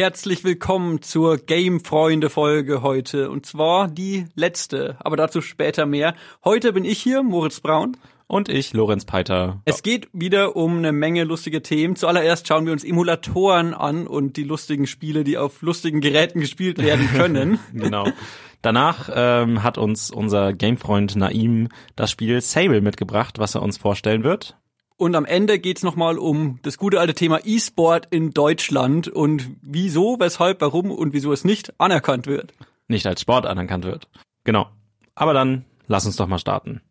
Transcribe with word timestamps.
herzlich 0.00 0.44
willkommen 0.44 1.02
zur 1.02 1.36
Game-Freunde-Folge 1.36 2.80
heute. 2.80 3.30
Und 3.30 3.44
zwar 3.44 3.86
die 3.86 4.24
letzte, 4.34 4.96
aber 4.98 5.18
dazu 5.18 5.42
später 5.42 5.84
mehr. 5.84 6.14
Heute 6.42 6.72
bin 6.72 6.86
ich 6.86 7.02
hier, 7.02 7.22
Moritz 7.22 7.60
Braun. 7.60 7.98
Und 8.26 8.48
ich, 8.48 8.72
Lorenz 8.72 9.04
Peiter. 9.04 9.60
Es 9.66 9.82
geht 9.82 10.08
wieder 10.14 10.56
um 10.56 10.78
eine 10.78 10.92
Menge 10.92 11.24
lustige 11.24 11.60
Themen. 11.60 11.96
Zuallererst 11.96 12.48
schauen 12.48 12.64
wir 12.64 12.72
uns 12.72 12.82
Emulatoren 12.82 13.74
an 13.74 14.06
und 14.06 14.38
die 14.38 14.44
lustigen 14.44 14.86
Spiele, 14.86 15.22
die 15.22 15.36
auf 15.36 15.60
lustigen 15.60 16.00
Geräten 16.00 16.40
gespielt 16.40 16.78
werden 16.78 17.06
können. 17.14 17.58
genau. 17.74 18.08
Danach 18.62 19.10
ähm, 19.12 19.62
hat 19.62 19.76
uns 19.76 20.10
unser 20.10 20.54
Gamefreund 20.54 21.14
Naim 21.14 21.68
das 21.94 22.10
Spiel 22.10 22.40
Sable 22.40 22.80
mitgebracht, 22.80 23.38
was 23.38 23.54
er 23.54 23.60
uns 23.60 23.76
vorstellen 23.76 24.24
wird. 24.24 24.56
Und 25.00 25.16
am 25.16 25.24
Ende 25.24 25.58
geht's 25.58 25.82
nochmal 25.82 26.18
um 26.18 26.58
das 26.60 26.76
gute 26.76 27.00
alte 27.00 27.14
Thema 27.14 27.40
E-Sport 27.42 28.08
in 28.10 28.32
Deutschland 28.32 29.08
und 29.08 29.48
wieso, 29.62 30.20
weshalb, 30.20 30.60
warum 30.60 30.90
und 30.90 31.14
wieso 31.14 31.32
es 31.32 31.42
nicht 31.42 31.72
anerkannt 31.80 32.26
wird. 32.26 32.52
Nicht 32.86 33.06
als 33.06 33.22
Sport 33.22 33.46
anerkannt 33.46 33.86
wird. 33.86 34.08
Genau. 34.44 34.68
Aber 35.14 35.32
dann 35.32 35.64
lass 35.86 36.04
uns 36.04 36.16
doch 36.16 36.26
mal 36.26 36.38
starten. 36.38 36.82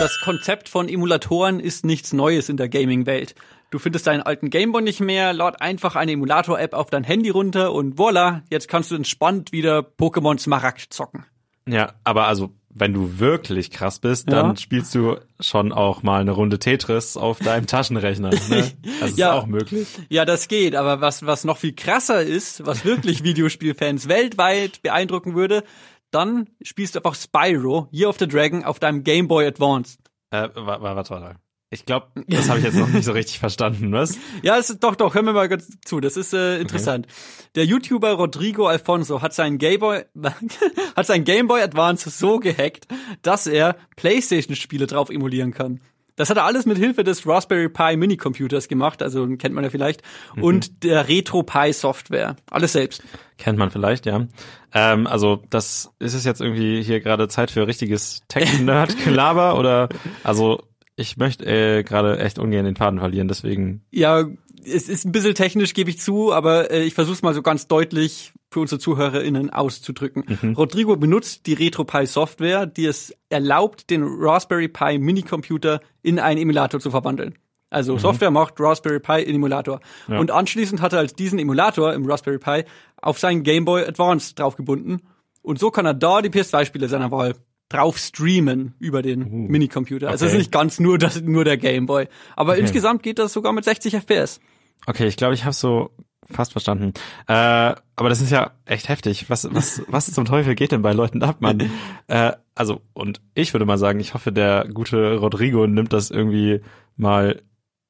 Das 0.00 0.18
Konzept 0.24 0.68
von 0.68 0.88
Emulatoren 0.88 1.60
ist 1.60 1.84
nichts 1.84 2.12
Neues 2.12 2.48
in 2.48 2.56
der 2.56 2.68
Gaming-Welt. 2.68 3.36
Du 3.70 3.78
findest 3.78 4.08
deinen 4.08 4.22
alten 4.22 4.50
Gameboy 4.50 4.82
nicht 4.82 4.98
mehr, 4.98 5.32
lad 5.32 5.62
einfach 5.62 5.94
eine 5.94 6.10
Emulator-App 6.10 6.74
auf 6.74 6.90
dein 6.90 7.04
Handy 7.04 7.30
runter 7.30 7.72
und 7.72 7.96
voila, 7.96 8.42
jetzt 8.50 8.66
kannst 8.66 8.90
du 8.90 8.96
entspannt 8.96 9.52
wieder 9.52 9.78
Pokémon 9.78 10.36
Smaragd 10.36 10.92
zocken. 10.92 11.26
Ja, 11.68 11.92
aber 12.02 12.26
also 12.26 12.50
wenn 12.72 12.94
du 12.94 13.18
wirklich 13.18 13.70
krass 13.70 13.98
bist, 13.98 14.30
dann 14.30 14.50
ja. 14.50 14.56
spielst 14.56 14.94
du 14.94 15.16
schon 15.40 15.72
auch 15.72 16.02
mal 16.02 16.20
eine 16.20 16.30
Runde 16.30 16.58
Tetris 16.58 17.16
auf 17.16 17.40
deinem 17.40 17.66
Taschenrechner. 17.66 18.30
Ne? 18.30 18.70
Das 19.00 19.16
ja, 19.16 19.34
ist 19.34 19.42
auch 19.42 19.46
möglich. 19.46 19.88
Ja, 20.08 20.24
das 20.24 20.46
geht. 20.46 20.76
Aber 20.76 21.00
was, 21.00 21.24
was 21.24 21.44
noch 21.44 21.56
viel 21.56 21.72
krasser 21.74 22.22
ist, 22.22 22.66
was 22.66 22.84
wirklich 22.84 23.24
Videospielfans 23.24 24.08
weltweit 24.08 24.82
beeindrucken 24.82 25.34
würde, 25.34 25.64
dann 26.10 26.48
spielst 26.62 26.94
du 26.94 26.98
einfach 27.00 27.14
Spyro, 27.14 27.88
Year 27.92 28.08
of 28.08 28.18
the 28.18 28.28
Dragon, 28.28 28.64
auf 28.64 28.78
deinem 28.78 29.04
Game 29.04 29.26
Boy 29.26 29.46
Advance. 29.46 29.98
Äh, 30.30 30.48
warte, 30.54 30.82
warte, 30.82 31.10
warte. 31.10 31.36
Ich 31.72 31.86
glaube, 31.86 32.08
das 32.26 32.48
habe 32.48 32.58
ich 32.58 32.64
jetzt 32.64 32.76
noch 32.76 32.88
nicht 32.88 33.04
so 33.04 33.12
richtig 33.12 33.38
verstanden, 33.38 33.92
was? 33.92 34.18
Ja, 34.42 34.58
es 34.58 34.70
ist, 34.70 34.82
doch, 34.82 34.96
doch, 34.96 35.14
hören 35.14 35.26
wir 35.26 35.32
mal 35.32 35.48
ganz 35.48 35.68
zu. 35.84 36.00
Das 36.00 36.16
ist 36.16 36.34
äh, 36.34 36.58
interessant. 36.58 37.06
Okay. 37.06 37.50
Der 37.54 37.64
YouTuber 37.64 38.12
Rodrigo 38.14 38.66
Alfonso 38.66 39.22
hat 39.22 39.34
seinen 39.34 39.58
Gameboy 39.58 40.04
hat 40.96 41.06
sein 41.06 41.22
Gameboy 41.22 41.62
Advance 41.62 42.10
so 42.10 42.40
gehackt, 42.40 42.88
dass 43.22 43.46
er 43.46 43.76
PlayStation-Spiele 43.94 44.88
drauf 44.88 45.10
emulieren 45.10 45.52
kann. 45.52 45.80
Das 46.16 46.28
hat 46.28 46.36
er 46.36 46.44
alles 46.44 46.66
mit 46.66 46.76
Hilfe 46.76 47.04
des 47.04 47.26
Raspberry 47.26 47.68
Pi 47.68 47.96
Mini-Computers 47.96 48.66
gemacht, 48.66 49.02
also 49.02 49.26
kennt 49.38 49.54
man 49.54 49.62
ja 49.64 49.70
vielleicht, 49.70 50.02
mhm. 50.34 50.42
und 50.42 50.84
der 50.84 51.08
Retro 51.08 51.44
Pi 51.44 51.72
Software. 51.72 52.36
Alles 52.50 52.72
selbst. 52.72 53.02
Kennt 53.38 53.58
man 53.58 53.70
vielleicht, 53.70 54.06
ja. 54.06 54.26
Ähm, 54.74 55.06
also 55.06 55.42
das 55.50 55.92
ist 55.98 56.14
es 56.14 56.24
jetzt 56.24 56.40
irgendwie 56.40 56.82
hier 56.82 57.00
gerade 57.00 57.28
Zeit 57.28 57.52
für 57.52 57.66
richtiges 57.66 58.22
Tech-Nerd-Gelaber 58.28 59.56
oder 59.58 59.88
also 60.24 60.60
ich 61.00 61.16
möchte 61.16 61.46
äh, 61.46 61.82
gerade 61.82 62.18
echt 62.18 62.38
ungern 62.38 62.64
den 62.64 62.76
Faden 62.76 62.98
verlieren, 62.98 63.28
deswegen. 63.28 63.82
Ja, 63.90 64.26
es 64.64 64.88
ist 64.88 65.04
ein 65.04 65.12
bisschen 65.12 65.34
technisch, 65.34 65.74
gebe 65.74 65.90
ich 65.90 65.98
zu, 65.98 66.32
aber 66.32 66.70
äh, 66.70 66.82
ich 66.82 66.94
versuche 66.94 67.14
es 67.14 67.22
mal 67.22 67.34
so 67.34 67.42
ganz 67.42 67.66
deutlich 67.66 68.32
für 68.50 68.60
unsere 68.60 68.78
ZuhörerInnen 68.78 69.50
auszudrücken. 69.50 70.24
Mhm. 70.42 70.54
Rodrigo 70.54 70.96
benutzt 70.96 71.46
die 71.46 71.54
RetroPie 71.54 72.06
Software, 72.06 72.66
die 72.66 72.84
es 72.84 73.14
erlaubt, 73.28 73.90
den 73.90 74.02
Raspberry 74.04 74.68
Pi 74.68 74.98
Minicomputer 74.98 75.80
in 76.02 76.18
einen 76.18 76.40
Emulator 76.40 76.80
zu 76.80 76.90
verwandeln. 76.90 77.34
Also 77.70 77.94
mhm. 77.94 77.98
Software 78.00 78.32
macht 78.32 78.54
Raspberry 78.58 78.98
Pi 79.00 79.22
in 79.22 79.36
Emulator. 79.36 79.80
Ja. 80.08 80.18
Und 80.18 80.32
anschließend 80.32 80.80
hat 80.80 80.92
er 80.92 80.98
halt 80.98 81.18
diesen 81.18 81.38
Emulator 81.38 81.94
im 81.94 82.04
Raspberry 82.04 82.38
Pi 82.38 82.64
auf 83.00 83.18
seinen 83.18 83.44
Game 83.44 83.64
Boy 83.64 83.84
Advance 83.84 84.34
draufgebunden. 84.34 85.02
Und 85.42 85.58
so 85.58 85.70
kann 85.70 85.86
er 85.86 85.94
da 85.94 86.20
die 86.20 86.28
PS2-Spiele 86.28 86.88
seiner 86.88 87.10
Wahl 87.10 87.34
drauf 87.70 87.96
streamen 87.96 88.74
über 88.78 89.00
den 89.00 89.22
uh, 89.22 89.48
Minicomputer. 89.48 90.06
Okay. 90.06 90.12
Also 90.12 90.26
es 90.26 90.32
ist 90.32 90.38
nicht 90.38 90.52
ganz 90.52 90.78
nur 90.78 90.98
das, 90.98 91.22
nur 91.22 91.44
der 91.44 91.56
Gameboy. 91.56 92.08
Aber 92.36 92.52
okay. 92.52 92.60
insgesamt 92.60 93.02
geht 93.02 93.18
das 93.18 93.32
sogar 93.32 93.52
mit 93.54 93.64
60 93.64 93.94
FPS. 93.94 94.40
Okay, 94.86 95.06
ich 95.06 95.16
glaube, 95.16 95.34
ich 95.34 95.44
habe 95.44 95.54
so 95.54 95.90
fast 96.30 96.52
verstanden. 96.52 96.92
Äh, 97.26 97.32
aber 97.32 98.08
das 98.08 98.20
ist 98.20 98.30
ja 98.30 98.52
echt 98.64 98.88
heftig. 98.88 99.30
Was, 99.30 99.52
was, 99.54 99.82
was 99.88 100.12
zum 100.12 100.24
Teufel 100.24 100.54
geht 100.54 100.72
denn 100.72 100.82
bei 100.82 100.92
Leuten 100.92 101.22
ab, 101.22 101.36
Mann? 101.40 101.70
äh, 102.08 102.32
also, 102.54 102.82
und 102.92 103.22
ich 103.34 103.54
würde 103.54 103.64
mal 103.64 103.78
sagen, 103.78 104.00
ich 104.00 104.14
hoffe, 104.14 104.32
der 104.32 104.68
gute 104.72 105.16
Rodrigo 105.16 105.66
nimmt 105.66 105.92
das 105.92 106.10
irgendwie 106.10 106.60
mal 106.96 107.42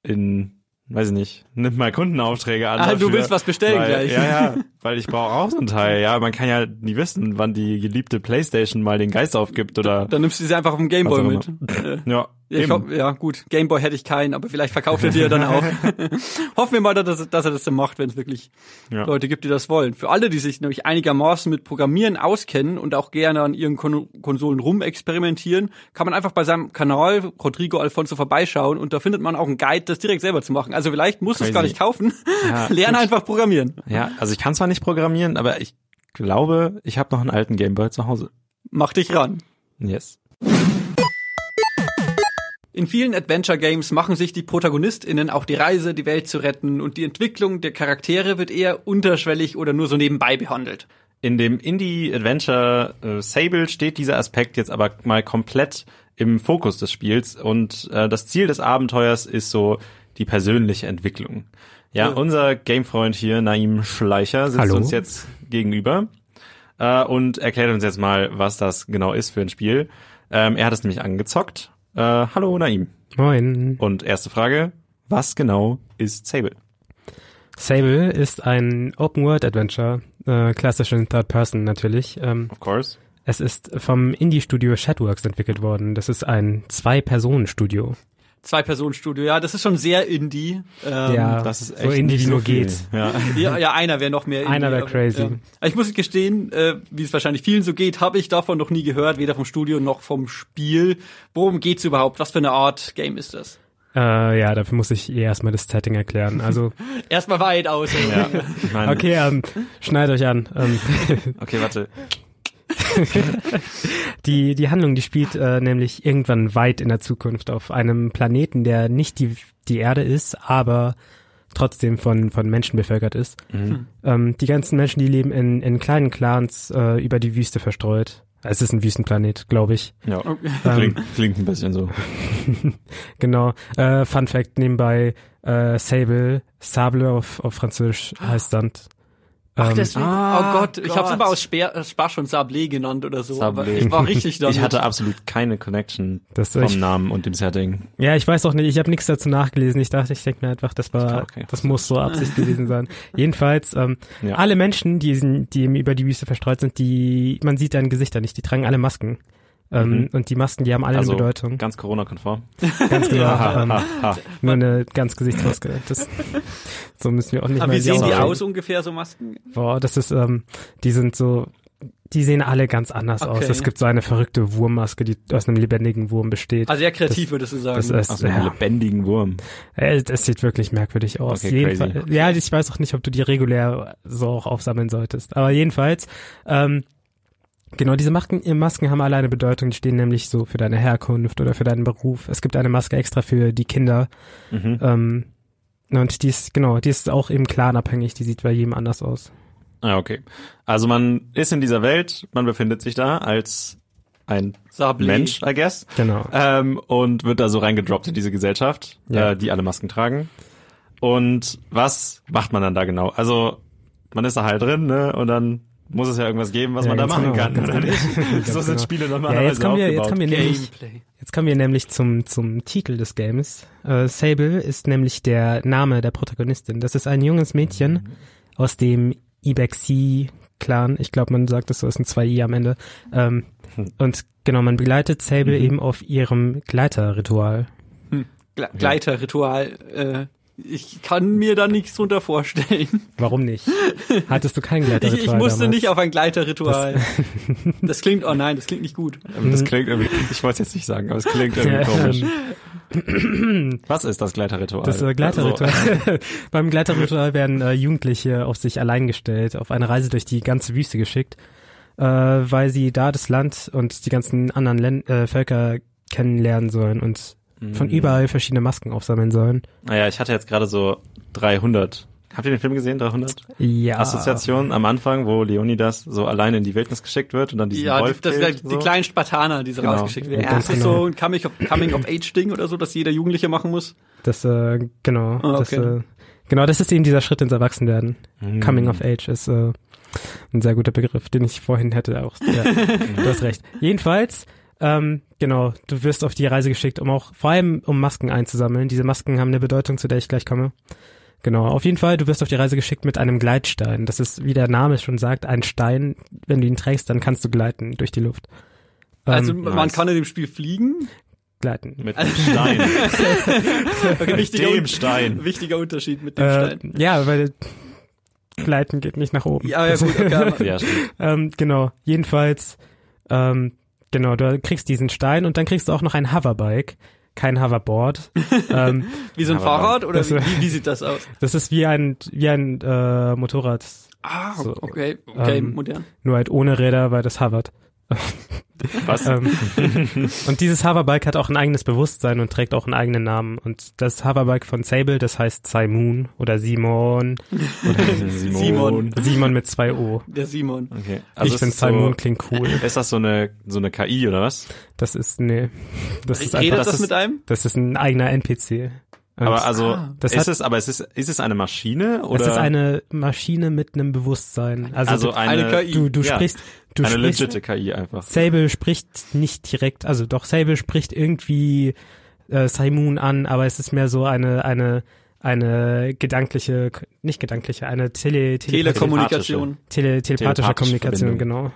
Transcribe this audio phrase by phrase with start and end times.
[0.02, 0.59] in
[0.90, 2.80] weiß ich nicht, nimm mal Kundenaufträge an.
[2.80, 4.12] Ah, du willst was bestellen weil, gleich.
[4.12, 6.00] Ja, ja, weil ich brauche auch so ein Teil.
[6.00, 10.06] Ja, man kann ja nie wissen, wann die geliebte Playstation mal den Geist aufgibt oder.
[10.06, 11.50] Dann nimmst du sie einfach auf dem Gameboy mit.
[12.06, 12.28] ja.
[12.52, 13.44] Ich glaub, ja, gut.
[13.48, 15.62] Gameboy hätte ich keinen, aber vielleicht verkauft er dir dann auch.
[16.56, 18.50] Hoffen wir mal, dass, dass er das dann macht, wenn es wirklich
[18.90, 19.04] ja.
[19.04, 19.94] Leute gibt, die das wollen.
[19.94, 24.08] Für alle, die sich nämlich einigermaßen mit Programmieren auskennen und auch gerne an ihren Kon
[24.20, 29.36] Konsolen rumexperimentieren, kann man einfach bei seinem Kanal Rodrigo Alfonso vorbeischauen und da findet man
[29.36, 30.74] auch einen Guide, das direkt selber zu machen.
[30.74, 32.12] Also vielleicht musst du es gar nicht kaufen.
[32.48, 33.76] Ja, Lerne einfach programmieren.
[33.86, 35.74] Ja, also ich kann zwar nicht programmieren, aber ich
[36.14, 38.30] glaube, ich habe noch einen alten Gameboy zu Hause.
[38.70, 39.38] Mach dich ran.
[39.78, 40.18] Yes.
[42.72, 46.80] In vielen Adventure Games machen sich die ProtagonistInnen auch die Reise, die Welt zu retten
[46.80, 50.86] und die Entwicklung der Charaktere wird eher unterschwellig oder nur so nebenbei behandelt.
[51.20, 56.92] In dem Indie-Adventure äh, Sable steht dieser Aspekt jetzt aber mal komplett im Fokus des
[56.92, 59.78] Spiels und äh, das Ziel des Abenteuers ist so
[60.16, 61.44] die persönliche Entwicklung.
[61.92, 62.14] Ja, ja.
[62.14, 64.76] unser Gamefreund hier, Naim Schleicher, sitzt Hallo.
[64.76, 66.06] uns jetzt gegenüber
[66.78, 69.88] äh, und erklärt uns jetzt mal, was das genau ist für ein Spiel.
[70.30, 72.88] Ähm, er hat es nämlich angezockt äh, hallo Naim.
[73.16, 73.76] Moin.
[73.78, 74.72] Und erste Frage,
[75.08, 76.52] was genau ist Sable?
[77.56, 82.18] Sable ist ein Open-World-Adventure, äh, klassisch in Third Person natürlich.
[82.22, 82.96] Ähm, of course.
[83.24, 85.94] Es ist vom Indie-Studio Shadworks entwickelt worden.
[85.94, 87.96] Das ist ein Zwei-Personen-Studio.
[88.42, 90.62] Zwei-Personen-Studio, ja, das ist schon sehr Indie.
[90.84, 92.72] Ähm, ja, das ist echt so Indie, wie nur geht.
[92.92, 93.12] Ja.
[93.36, 94.52] ja, ja, einer wäre noch mehr Indie.
[94.52, 95.22] Einer wäre crazy.
[95.22, 95.30] Ja.
[95.66, 98.82] Ich muss gestehen, äh, wie es wahrscheinlich vielen so geht, habe ich davon noch nie
[98.82, 100.96] gehört, weder vom Studio noch vom Spiel.
[101.34, 102.18] Worum geht's überhaupt?
[102.18, 103.58] Was für eine Art Game ist das?
[103.94, 106.40] Äh, ja, dafür muss ich eh erstmal das Setting erklären.
[106.40, 106.72] Also
[107.08, 107.90] erstmal weit aus.
[107.92, 109.42] Ja, okay, ähm,
[109.80, 110.48] schneidet euch an.
[110.56, 110.80] Ähm.
[111.40, 111.88] okay, warte.
[114.26, 118.64] die, die Handlung, die spielt äh, nämlich irgendwann weit in der Zukunft auf einem Planeten,
[118.64, 119.36] der nicht die,
[119.68, 120.94] die Erde ist, aber
[121.54, 123.36] trotzdem von, von Menschen bevölkert ist.
[123.52, 123.86] Mhm.
[124.04, 128.22] Ähm, die ganzen Menschen, die leben in, in kleinen Clans äh, über die Wüste verstreut.
[128.42, 129.92] Es ist ein Wüstenplanet, glaube ich.
[130.06, 130.50] Ja, okay.
[130.64, 131.90] ähm, klingt, klingt ein bisschen so.
[133.18, 133.52] genau.
[133.76, 138.72] Äh, Fun Fact nebenbei, äh, Sable, Sable auf, auf Französisch heißt dann
[139.56, 140.04] Ach, Ähm, deswegen.
[140.06, 141.14] ah, oh Gott, ich habe es Gott.
[141.14, 143.42] immer aus Speer, äh, Spaß schon Sablé genannt oder so.
[143.42, 143.78] Aber Sablé.
[143.78, 144.56] ich war richtig damit.
[144.56, 147.88] Ich hatte absolut keine Connection Das vom ich- Namen und dem Setting.
[147.98, 149.80] Ja, ich weiß auch nicht, ich habe nichts dazu nachgelesen.
[149.80, 151.44] Ich dachte, ich denke mir einfach, das war, Okay.
[151.50, 152.88] das muss so Absicht gewesen sein.
[153.16, 154.36] Jedenfalls, ähm, Ja.
[154.36, 158.20] alle Menschen, die, sind, die über die Wüste verstreut sind, die, man sieht deren Gesichter
[158.20, 159.18] nicht, die tragen alle Masken.
[159.72, 160.08] Ähm, Mhm.
[160.12, 161.56] Und die Masken, die haben alle Also eine Bedeutung.
[161.58, 162.42] ganz Corona-konform.
[162.90, 163.24] Ganz genau.
[163.38, 164.18] Ha, ähm, ha, ha.
[164.42, 165.80] nur eine ganz Gesichtsmaske.
[165.88, 166.08] Das,
[166.96, 169.36] so müssen wir auch nicht Aber mal wie sehen die aus ungefähr, so Masken?
[169.54, 170.42] Boah, das ist, ähm,
[170.82, 171.46] die sind so,
[172.12, 173.36] die sehen alle ganz anders aus.
[173.36, 173.46] Okay.
[173.48, 176.68] Es gibt so eine verrückte Wurmmaske, die aus einem lebendigen Wurm besteht.
[176.68, 177.76] Also sehr kreativ, würdest du sagen.
[177.76, 178.44] das ist- Aus einem Ja.
[178.44, 179.36] lebendigen Wurm.
[179.76, 181.44] Äh, Das sieht wirklich merkwürdig aus.
[181.44, 182.12] Okay, Jedenfalls, crazy.
[182.12, 185.36] ja, ich weiß auch nicht, ob du die regulär so auch aufsammeln solltest.
[185.36, 186.08] Aber jedenfalls,
[186.46, 186.82] ähm,
[187.76, 189.70] genau, diese Masken, Masken haben alle eine Bedeutung.
[189.70, 192.28] Die stehen nämlich so für deine Herkunft oder für deinen Beruf.
[192.28, 194.08] Es gibt eine Maske extra für die Kinder.
[194.50, 194.78] Mhm.
[194.82, 195.24] Ähm,
[195.90, 198.14] und die ist, genau, die ist auch eben clanabhängig.
[198.14, 199.32] Die sieht bei jedem anders aus.
[199.80, 200.20] Ah, okay.
[200.66, 203.78] Also man ist in dieser Welt, man befindet sich da als
[204.26, 205.06] ein Sablé.
[205.06, 206.24] Mensch, I guess, Genau.
[206.32, 209.30] ähm, und wird da so reingedroppt in diese Gesellschaft, Ja.
[209.32, 210.28] äh, die alle Masken tragen.
[211.00, 213.08] Und was macht man dann da genau?
[213.08, 213.56] Also
[214.14, 215.12] man ist da halt drin, ne?
[215.14, 217.58] Und dann muss es ja irgendwas geben, was Ja, man da machen genau, kann.
[217.64, 217.98] oder nicht?
[218.46, 218.78] So sind genau.
[218.82, 221.02] Spiele Ja, normalerweise jetzt kommen wir, jetzt kommen wir nämlich Gameplay.
[221.18, 223.66] Jetzt kommen wir nämlich zum, zum Titel des Games.
[223.84, 226.80] Äh, Sable ist nämlich der Name der Protagonistin.
[226.80, 228.08] Das ist ein junges Mädchen
[228.56, 230.96] aus dem Ibexi-Clan.
[230.98, 232.76] Ich glaube, man sagt es so, es sind zwei I am Ende.
[233.12, 233.44] Ähm,
[233.98, 235.64] und genau, man begleitet Sable Mhm.
[235.64, 237.66] eben auf ihrem Gleiterritual.
[238.56, 239.78] Gle Gleiterritual.
[239.94, 240.26] Äh,
[240.64, 243.02] ich kann mir da nichts drunter vorstellen.
[243.18, 243.66] Warum nicht?
[244.28, 245.76] Hattest du kein Ich, Gleiterritual ich musste damals?
[245.76, 247.00] nicht auf ein Gleiterritual.
[247.82, 249.18] Das, klingt, oh nein, das klingt nicht gut.
[249.50, 252.22] Das klingt irgendwie, ich wollte es jetzt nicht sagen, aber es klingt irgendwie komisch.
[252.22, 254.82] Ähm, Was ist das Gleiterritual?
[254.84, 255.70] Das äh, Gleiterritual.
[256.50, 260.74] Beim Gleiterritual werden äh, Jugendliche auf sich allein gestellt, auf eine Reise durch die ganze
[260.74, 261.36] Wüste geschickt,
[261.98, 265.78] äh, weil sie da das Land und die ganzen anderen Län äh, Völker
[266.10, 267.36] kennenlernen sollen und
[267.72, 267.92] von Mhm.
[267.92, 269.62] überall verschiedene Masken aufsammeln sollen.
[269.82, 270.98] Naja, ich hatte jetzt gerade so
[271.34, 272.06] 300.
[272.32, 273.42] Habt ihr den Film gesehen, 300?
[273.58, 273.98] Ja.
[273.98, 277.86] Assoziation am Anfang, wo Leonidas so allein in die Wildnis geschickt wird und dann diesen
[277.86, 278.78] Ja, Wolf das killt, sind die so.
[278.78, 279.94] kleinen Spartaner, die so Genau.
[279.94, 280.42] rausgeschickt werden.
[280.44, 281.00] Ja, das ist genau.
[281.00, 283.96] so ein Coming of, Coming of Age Ding oder so, dass jeder Jugendliche machen muss.
[284.22, 285.40] Das, äh, genau.
[285.42, 285.82] Ah, das, okay.
[285.96, 286.00] äh,
[286.48, 288.14] genau, das ist eben dieser Schritt ins Erwachsenwerden.
[288.40, 288.60] Mhm.
[288.60, 289.72] Coming of Age ist äh,
[290.52, 292.36] ein sehr guter Begriff, den ich vorhin hätte auch.
[292.40, 292.62] Ja,
[293.16, 293.60] du hast recht.
[293.80, 294.46] Jedenfalls,
[294.80, 298.88] ähm, genau, du wirst auf die Reise geschickt, um auch vor allem um Masken einzusammeln.
[298.88, 300.72] Diese Masken haben eine Bedeutung, zu der ich gleich komme.
[301.42, 304.04] Genau, auf jeden Fall, du wirst auf die Reise geschickt mit einem Gleitstein.
[304.04, 306.16] Das ist, wie der Name schon sagt, ein Stein.
[306.46, 308.46] Wenn du ihn trägst, dann kannst du gleiten durch die Luft.
[309.24, 309.92] Also Ähm, man nice.
[309.92, 311.08] kann in dem Spiel fliegen.
[311.60, 311.94] gleiten.
[312.02, 312.80] Mit dem Stein.
[314.20, 315.44] Okay, wichtiger, dem Stein.
[315.44, 316.94] wichtiger Unterschied mit dem Äh, Stein.
[316.96, 317.52] ja, weil
[318.56, 319.66] Gleiten geht nicht nach oben.
[319.68, 320.76] Ja, ja gut, okay, Ja.
[321.18, 322.76] Ähm, genau, jedenfalls,
[323.30, 323.72] ähm,
[324.10, 326.96] genau, du kriegst diesen Stein und dann kriegst du auch noch ein Hoverbike,
[327.34, 328.30] kein Hoverboard.
[328.70, 329.04] ähm,
[329.36, 331.20] wie so ein Fahrrad oder das- wie, wie, wie sieht das aus?
[331.40, 333.84] das ist wie ein, wie ein äh, Motorrad,
[334.22, 336.04] Ah, So, okay, okay, ähm, modern.
[336.24, 337.72] nur halt ohne Räder, weil das hovert.
[339.06, 339.26] Was?
[339.26, 339.50] Ähm,
[340.46, 343.58] und dieses Hoverbike hat auch ein eigenes Bewusstsein und trägt auch einen eigenen Namen.
[343.58, 347.34] Und das Hoverbike von Sable, das heißt Simon oder Simon.
[348.28, 349.12] Simon.
[349.20, 350.22] Simon mit zwei O.
[350.26, 350.88] Der Simon.
[350.90, 351.20] Okay.
[351.44, 352.66] ich es finde Simon so, klingt cool.
[352.82, 354.66] Ist das so eine, so eine KI oder was?
[354.96, 355.68] Das ist, nee,
[356.26, 357.40] das ist einfach, das, das ist- mit einem?
[357.46, 358.90] das ist ein eigener NPC.
[359.36, 360.14] Und Aber also, Ah.
[360.20, 362.38] Das ist hat- es, aber es ist, ist es eine Maschine oder?
[362.44, 364.90] Das ist eine Maschine mit einem Bewusstsein.
[364.94, 366.58] Also, also du, eine, du, du ja, sprichst,
[366.94, 368.22] du eine sprichst, legitime KI einfach.
[368.22, 371.94] Sable spricht nicht direkt, also doch Sable spricht irgendwie
[372.48, 375.02] äh, Simon an, aber es ist mehr so eine, eine,
[375.38, 376.90] eine gedankliche,
[377.22, 379.78] nicht gedankliche, eine Tele, Tele, Telekommunikation.
[379.88, 381.38] Tele, telepathische Telepathische Kommunikation, Verbindung.
[381.38, 381.72] genau.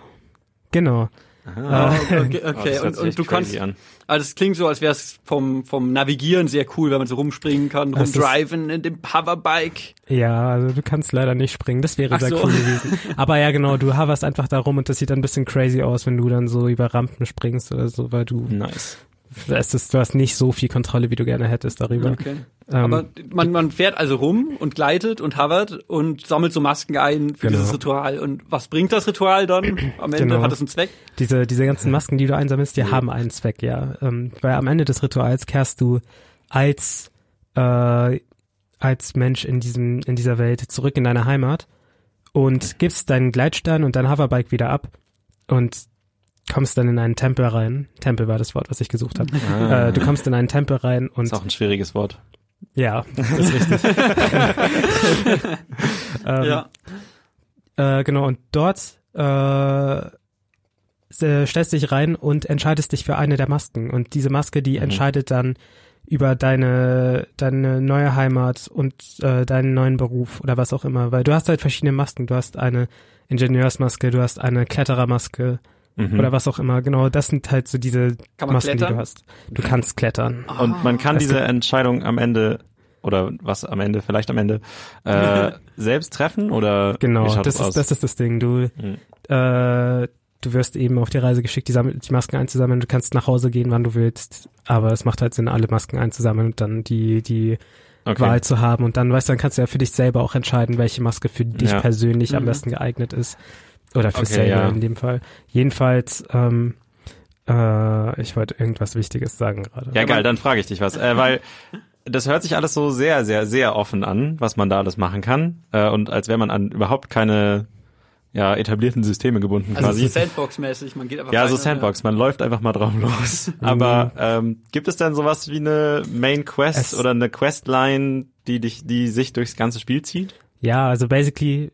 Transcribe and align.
Genau. 0.73 1.09
Ah, 1.47 1.95
okay, 1.95 2.19
okay. 2.21 2.41
Oh, 2.43 2.53
das 2.53 2.57
okay. 2.57 2.73
hört 2.75 2.85
Und, 2.85 2.99
und 2.99 3.19
du 3.19 3.25
kannst, 3.25 3.59
an. 3.59 3.77
also 4.07 4.23
es 4.23 4.35
klingt 4.35 4.57
so, 4.57 4.67
als 4.67 4.81
wäre 4.81 4.93
es 4.93 5.19
vom, 5.25 5.65
vom 5.65 5.93
Navigieren 5.93 6.49
sehr 6.49 6.65
cool, 6.77 6.91
wenn 6.91 6.99
man 6.99 7.07
so 7.07 7.17
rumspringen 7.17 7.69
kann, 7.69 7.93
rumdriven 7.95 8.71
in 8.71 8.83
dem 8.83 8.99
Hoverbike. 9.13 9.95
Ja, 10.09 10.51
also 10.53 10.69
du 10.75 10.83
kannst 10.83 11.13
leider 11.13 11.35
nicht 11.35 11.53
springen. 11.53 11.83
Das 11.83 11.99
wäre 11.99 12.15
Ach 12.15 12.21
sehr 12.21 12.31
so. 12.31 12.37
cool 12.45 12.53
gewesen. 12.53 12.99
Aber 13.17 13.39
ja, 13.39 13.51
genau, 13.51 13.77
du 13.77 13.97
hoverst 13.97 14.25
einfach 14.25 14.49
da 14.49 14.59
rum 14.59 14.79
und 14.79 14.89
das 14.89 14.99
sieht 14.99 15.11
dann 15.11 15.19
ein 15.19 15.23
bisschen 15.23 15.45
crazy 15.45 15.83
aus, 15.83 16.07
wenn 16.07 16.17
du 16.17 16.29
dann 16.29 16.49
so 16.49 16.69
über 16.69 16.93
Rampen 16.95 17.27
springst 17.27 17.73
oder 17.73 17.89
so, 17.89 18.11
weil 18.11 18.25
du, 18.25 18.47
Nice. 18.49 18.99
Es 19.49 19.75
ist, 19.75 19.93
du 19.95 19.99
hast 19.99 20.15
nicht 20.15 20.37
so 20.37 20.53
viel 20.53 20.69
Kontrolle, 20.69 21.11
wie 21.11 21.17
du 21.17 21.25
gerne 21.25 21.49
hättest 21.49 21.81
darüber. 21.81 22.13
Okay. 22.13 22.37
Ähm, 22.73 22.85
Aber 22.95 23.05
man, 23.31 23.51
man 23.53 23.71
fährt 23.71 23.97
also 23.97 24.17
rum 24.17 24.57
und 24.59 24.75
gleitet 24.75 25.21
und 25.21 25.37
hovert 25.37 25.73
und 25.89 26.27
sammelt 26.27 26.53
so 26.53 26.61
Masken 26.61 26.97
ein 26.97 27.35
für 27.35 27.49
Genau. 27.49 27.59
dieses 27.59 27.75
Ritual. 27.75 28.19
Und 28.19 28.43
was 28.49 28.69
bringt 28.69 28.93
das 28.93 29.07
Ritual 29.07 29.47
dann? 29.47 29.65
Am 29.99 30.13
Ende 30.13 30.27
Genau. 30.27 30.43
hat 30.43 30.53
es 30.53 30.61
einen 30.61 30.69
Zweck. 30.69 30.91
diese, 31.19 31.47
diese 31.47 31.67
ganzen 31.67 31.91
Masken, 31.91 32.17
die 32.19 32.27
du 32.27 32.35
einsammelst, 32.37 32.77
die 32.77 32.85
haben 32.85 33.11
einen 33.11 33.31
Zweck, 33.31 33.63
ja. 33.63 33.97
Ähm, 34.01 34.33
weil 34.41 34.55
am 34.55 34.67
Ende 34.67 34.85
des 34.85 35.03
Rituals 35.03 35.47
kehrst 35.47 35.81
du 35.81 36.01
als, 36.49 37.11
äh, 37.55 38.21
als 38.79 39.15
Mensch 39.15 39.45
in 39.45 39.61
diesem, 39.61 40.01
in 40.07 40.17
dieser 40.17 40.39
Welt 40.39 40.61
zurück 40.61 40.97
in 40.97 41.05
deine 41.05 41.25
Heimat 41.25 41.67
und 42.33 42.79
gibst 42.79 43.11
deinen 43.11 43.31
Gleitstein 43.33 43.85
und 43.85 43.97
dein 43.97 44.11
Hoverbike 44.11 44.53
wieder 44.53 44.71
ab 44.71 44.89
und 45.49 45.85
kommst 46.53 46.77
dann 46.79 46.89
in 46.89 46.99
einen 46.99 47.17
Tempel 47.17 47.47
rein. 47.47 47.89
Tempel 48.01 48.29
war 48.29 48.39
das 48.39 48.55
Wort, 48.55 48.71
was 48.71 48.81
ich 48.81 48.89
gesucht 48.89 49.19
habe. 49.19 49.31
Ah. 49.51 49.89
Äh, 49.89 49.93
du 49.93 50.01
kommst 50.01 50.27
in 50.27 50.35
einen 50.35 50.49
Tempel 50.49 50.77
rein 50.77 51.09
und 51.09 51.25
ist 51.27 51.33
auch 51.35 51.43
ein 51.45 51.51
schwieriges 51.51 51.95
Wort. 51.95 52.21
ja, 52.75 53.05
das 53.17 53.31
ist 53.31 53.53
richtig. 53.55 53.85
ähm, 56.27 56.45
ja. 56.45 56.69
Äh, 57.77 58.05
genau, 58.05 58.27
und 58.27 58.39
dort 58.53 58.99
äh, 59.15 59.99
äh, 61.25 61.47
stellst 61.47 61.73
dich 61.73 61.91
rein 61.93 62.15
und 62.15 62.47
entscheidest 62.47 62.93
dich 62.93 63.05
für 63.05 63.17
eine 63.17 63.37
der 63.37 63.49
Masken. 63.49 63.91
Und 63.91 64.15
diese 64.15 64.31
Maske, 64.31 64.63
die 64.63 64.77
Mhm. 64.77 64.85
entscheidet 64.85 65.31
dann 65.31 65.55
über 66.07 66.35
deine, 66.37 67.27
deine 67.37 67.81
neue 67.81 68.15
Heimat 68.15 68.69
und 68.69 68.95
äh, 69.23 69.47
deinen 69.47 69.73
neuen 69.75 69.97
Beruf 69.97 70.41
oder 70.41 70.57
was 70.57 70.73
auch 70.73 70.85
immer. 70.85 71.13
Weil 71.13 71.25
du 71.25 71.33
hast 71.33 71.49
halt 71.49 71.61
verschiedene 71.61 71.93
Masken. 71.93 72.27
Du 72.27 72.35
hast 72.35 72.59
eine 72.59 72.89
Ingenieursmaske, 73.29 74.11
du 74.11 74.21
hast 74.21 74.39
eine 74.39 74.67
Kletterermaske 74.67 75.61
Mhm. 75.97 76.19
oder 76.19 76.33
was 76.33 76.49
auch 76.49 76.59
immer. 76.59 76.83
Genau, 76.83 77.09
das 77.09 77.29
sind 77.29 77.51
halt 77.51 77.69
so 77.69 77.79
diese 77.79 78.17
Masken, 78.41 78.73
die 78.73 78.77
klettern? 78.79 78.95
du 78.95 79.01
hast. 79.01 79.25
Du 79.51 79.63
kannst 79.63 79.97
klettern. 79.97 80.45
Und 80.59 80.83
man 80.83 80.99
kann 80.99 81.17
Es 81.17 81.23
diese 81.25 81.41
Entscheidung 81.41 82.03
am 82.03 82.19
Ende 82.19 82.59
oder 83.03 83.33
was 83.43 83.65
am 83.65 83.81
Ende, 83.81 84.01
vielleicht 84.03 84.31
am 84.31 84.39
Ende, 84.39 84.61
äh, 85.05 85.53
selbst 85.77 86.13
treffen 86.15 86.51
oder 86.51 86.97
Genau, 86.99 87.27
das 87.27 87.43
das 87.43 87.55
ist, 87.57 87.61
aus? 87.61 87.75
das 87.75 87.91
ist 87.91 88.03
das 88.03 88.17
Ding. 88.17 88.41
Du, 88.41 88.69
Mhm. 88.77 88.97
äh, 89.29 90.09
du 90.41 90.53
wirst 90.53 90.77
eben 90.77 90.99
auf 90.99 91.11
die 91.11 91.19
Reise 91.19 91.43
geschickt, 91.43 91.69
die, 91.69 91.73
die 91.73 92.13
Masken 92.13 92.37
einzusammeln. 92.37 92.81
Du 92.81 92.87
kannst 92.87 93.15
nach 93.15 93.27
Hause 93.27 93.51
gehen, 93.51 93.71
wann 93.71 93.85
du 93.85 93.95
willst. 93.95 94.49
Aber 94.67 94.91
es 94.93 95.05
macht 95.05 95.23
halt 95.23 95.33
Sinn, 95.35 95.49
alle 95.49 95.69
Masken 95.69 95.99
einzusammeln 95.99 96.49
und 96.49 96.61
dann 96.61 96.83
die, 96.85 97.23
die 97.23 97.59
okay. 98.05 98.21
Wahl 98.21 98.41
zu 98.43 98.59
haben. 98.61 98.85
Und 98.85 98.97
dann, 98.97 99.13
weißt 99.13 99.29
du, 99.29 99.33
dann 99.33 99.39
kannst 99.39 99.59
du 99.59 99.63
ja 99.63 99.67
für 99.67 99.79
dich 99.79 99.93
selber 99.93 100.23
auch 100.23 100.35
entscheiden, 100.35 100.77
welche 100.79 101.03
Maske 101.03 101.29
für 101.29 101.45
dich 101.45 101.71
Ja. 101.73 101.81
persönlich 101.81 102.35
am 102.37 102.43
Mhm. 102.43 102.47
besten 102.47 102.71
geeignet 102.71 103.13
ist. 103.13 103.39
Oder 103.95 104.11
für 104.13 104.19
Okay, 104.19 104.27
selber 104.35 104.49
ja. 104.63 104.69
in 104.69 104.81
dem 104.81 104.97
Fall. 104.97 105.21
Jedenfalls, 105.49 106.25
ähm, 106.33 106.75
äh, 107.49 108.21
ich 108.21 108.37
wollte 108.37 108.55
irgendwas 108.59 108.95
Wichtiges 108.97 109.39
sagen 109.39 109.63
gerade. 109.65 109.91
Ja, 109.95 110.05
geil, 110.05 110.23
dann 110.23 110.37
frage 110.37 110.61
ich 110.61 110.67
dich 110.67 110.81
was. 110.81 110.97
Äh, 110.97 111.17
weil 111.17 111.41
das 112.05 112.29
hört 112.29 112.43
sich 112.43 112.57
alles 112.57 112.75
so 112.75 112.91
sehr, 112.91 113.25
sehr, 113.25 113.47
sehr 113.47 113.77
offen 113.77 114.05
an, 114.05 114.37
was 114.41 114.57
man 114.57 114.69
da 114.69 114.79
alles 114.79 114.97
machen 114.97 115.21
kann. 115.21 115.63
Äh, 115.73 115.89
und 115.89 116.11
als 116.11 116.29
wäre 116.29 116.39
man 116.39 116.51
an 116.51 116.71
überhaupt 116.71 117.09
keine 117.11 117.67
ja, 118.33 118.57
etablierten 118.57 119.05
Systeme 119.05 119.39
gebunden 119.39 119.77
Also 119.77 119.91
quasi. 119.91 120.09
so 120.09 120.09
Sandbox-mäßig, 120.09 120.97
man 120.97 121.07
geht 121.07 121.21
einfach 121.21 121.33
Ja, 121.33 121.47
so 121.47 121.55
Sandbox, 121.57 122.03
man 122.03 122.17
läuft 122.17 122.43
einfach 122.43 122.61
mal 122.61 122.73
drauf 122.73 122.93
los. 123.01 123.53
Aber 123.61 124.11
ähm, 124.19 124.63
gibt 124.73 124.89
es 124.89 124.97
denn 124.97 125.15
sowas 125.15 125.49
wie 125.49 125.59
eine 125.59 126.03
Main 126.13 126.45
Quest 126.45 126.79
Es- 126.79 126.99
oder 126.99 127.11
eine 127.11 127.31
Questline, 127.31 128.27
die 128.49 128.59
dich, 128.59 128.85
die 128.87 129.07
sich 129.07 129.33
durchs 129.33 129.55
ganze 129.55 129.79
Spiel 129.79 130.03
zieht? 130.03 130.35
Ja, 130.61 130.89
also 130.89 131.07
basically 131.07 131.71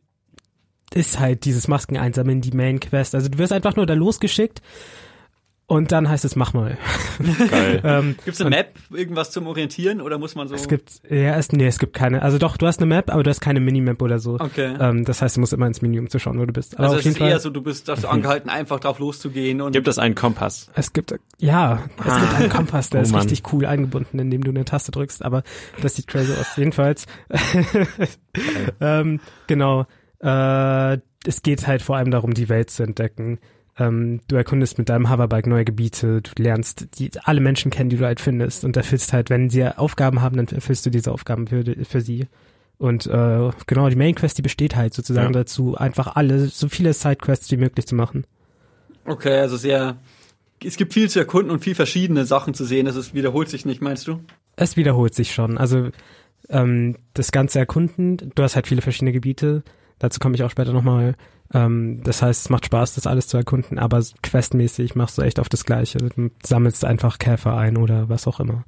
ist 0.95 1.19
halt 1.21 1.45
dieses 1.45 1.69
Masken 1.69 1.97
einsammeln 1.97 2.41
die 2.41 2.53
Main 2.53 2.81
Quest. 2.81 3.15
Also 3.15 3.29
du 3.29 3.39
wirst 3.39 3.53
einfach 3.53 3.77
nur 3.77 3.87
da 3.87 3.95
losgeschickt 3.95 4.61
und 5.71 5.93
dann 5.93 6.09
heißt 6.09 6.25
es 6.25 6.35
mach 6.35 6.53
mal. 6.53 6.77
Geil. 7.49 7.81
ähm, 7.85 8.17
Gibt's 8.25 8.41
eine 8.41 8.51
Map, 8.51 8.75
irgendwas 8.93 9.31
zum 9.31 9.47
Orientieren 9.47 10.01
oder 10.01 10.19
muss 10.19 10.35
man 10.35 10.49
so? 10.49 10.57
es 10.57 10.67
gibt 10.67 11.01
ja 11.09 11.37
es, 11.37 11.53
nee, 11.53 11.65
es 11.65 11.79
gibt 11.79 11.95
keine. 11.95 12.23
Also 12.23 12.39
doch, 12.39 12.57
du 12.57 12.67
hast 12.67 12.81
eine 12.81 12.87
Map, 12.87 13.09
aber 13.09 13.23
du 13.23 13.31
hast 13.31 13.41
keine 13.41 13.61
Minimap 13.61 14.03
oder 14.03 14.19
so. 14.19 14.35
Okay. 14.35 14.75
Ähm, 14.81 15.05
das 15.05 15.23
heißt, 15.23 15.37
du 15.37 15.41
musst 15.41 15.53
immer 15.53 15.69
ins 15.69 15.81
Menü, 15.81 16.01
um 16.01 16.11
zu 16.11 16.19
schauen, 16.19 16.41
wo 16.41 16.45
du 16.45 16.53
bist. 16.53 16.75
Aber 16.75 16.87
also 16.89 16.95
auf 16.95 16.99
es 16.99 17.05
jeden 17.05 17.15
ist 17.15 17.19
Fall. 17.21 17.31
eher 17.31 17.39
so, 17.39 17.51
du 17.51 17.63
bist 17.63 17.89
dazu 17.89 18.09
angehalten, 18.09 18.51
einfach 18.51 18.81
drauf 18.81 18.99
loszugehen 18.99 19.61
und 19.61 19.71
Gibt 19.71 19.87
es 19.87 20.01
einen 20.01 20.17
Kompass? 20.17 20.71
Es 20.75 20.93
gibt, 20.93 21.15
ja, 21.39 21.85
es 22.05 22.19
gibt 22.19 22.35
einen 22.35 22.49
Kompass, 22.51 22.91
der 22.91 23.03
Oh 23.03 23.05
ist 23.05 23.13
Mann. 23.13 23.21
richtig 23.23 23.53
cool 23.53 23.65
eingebunden, 23.65 24.19
indem 24.19 24.43
du 24.43 24.51
eine 24.51 24.65
Taste 24.65 24.91
drückst, 24.91 25.25
aber 25.25 25.45
das 25.81 25.95
sieht 25.95 26.09
crazy 26.09 26.33
aus. 26.33 26.57
Jedenfalls, 26.57 27.07
ähm, 28.81 29.21
genau, 29.47 29.87
äh, 30.21 30.99
es 31.27 31.43
geht 31.43 31.67
halt 31.67 31.83
vor 31.83 31.97
allem 31.97 32.11
darum, 32.11 32.35
die 32.35 32.49
Welt 32.49 32.71
zu 32.71 32.83
entdecken. 32.83 33.39
Ähm, 33.79 34.21
du 34.29 34.37
erkundest 34.37 34.79
mit 34.79 34.89
deinem 34.89 35.11
Hoverbike 35.11 35.47
neue 35.47 35.65
Gebiete, 35.65 36.23
du 36.23 36.43
lernst 36.43 36.99
die, 36.99 37.11
alle 37.25 37.41
Menschen 37.41 37.71
kennen, 37.71 37.91
die 37.91 37.97
du 37.97 38.05
halt 38.05 38.21
findest 38.21 38.65
und 38.65 38.77
erfüllst 38.77 39.13
halt, 39.13 39.31
wenn 39.31 39.49
sie 39.51 39.65
Aufgaben 39.67 40.21
haben, 40.23 40.37
dann 40.37 40.49
erfüllst 40.49 40.85
du 40.87 40.91
diese 40.91 41.13
Aufgaben 41.13 41.47
für, 41.47 41.65
für 41.85 42.01
sie. 42.01 42.27
Und 42.79 43.07
äh, 43.07 43.51
genau, 43.67 43.89
die 43.91 43.97
Main 43.97 44.15
Quest, 44.15 44.39
die 44.39 44.43
besteht 44.43 44.75
halt 44.77 44.95
sozusagen 44.95 45.35
Ja. 45.35 45.41
dazu, 45.41 45.77
einfach 45.77 46.17
alle, 46.17 46.47
so 46.47 46.69
viele 46.69 46.93
Sidequests 46.95 47.51
wie 47.51 47.59
möglich 47.59 47.87
zu 47.87 47.95
machen. 47.95 48.25
okay, 49.05 49.39
also 49.39 49.57
sehr. 49.57 49.97
Es 50.63 50.77
gibt 50.77 50.93
viel 50.93 51.09
zu 51.09 51.19
erkunden 51.19 51.51
und 51.51 51.61
viel 51.65 51.75
verschiedene 51.75 52.25
Sachen 52.27 52.53
zu 52.55 52.65
sehen. 52.65 52.85
Das 52.87 52.97
ist, 52.97 53.15
wiederholt 53.15 53.49
sich 53.49 53.65
nicht, 53.65 53.81
meinst 53.81 54.07
du? 54.07 54.21
es 54.57 54.77
wiederholt 54.77 55.15
sich 55.15 55.33
schon. 55.33 55.57
Also 55.57 55.89
ähm, 56.51 56.97
das 57.15 57.33
ganze 57.33 57.59
Erkunden, 57.59 58.19
du 58.35 58.43
hast 58.43 58.57
halt 58.57 58.67
viele 58.67 58.83
verschiedene 58.83 59.13
Gebiete, 59.13 59.63
dazu 60.01 60.19
komme 60.19 60.35
ich 60.35 60.43
auch 60.43 60.51
später 60.51 60.73
nochmal. 60.73 61.15
Ähm, 61.55 62.01
das 62.03 62.23
heißt, 62.23 62.43
es 62.43 62.51
macht 62.51 62.67
Spaß, 62.67 62.95
das 62.97 63.07
alles 63.07 63.29
zu 63.29 63.37
erkunden, 63.37 63.79
aber 63.79 64.03
questmäßig 64.23 64.97
machst 64.97 65.17
du 65.19 65.23
echt 65.23 65.39
auf 65.41 65.49
das 65.49 65.65
Gleiche. 65.65 65.99
Du 65.99 66.31
sammelst 66.45 66.85
einfach 66.85 67.19
Käfer 67.19 67.57
ein 67.57 67.77
oder 67.77 68.09
was 68.09 68.27
auch 68.27 68.41
immer. 68.41 68.65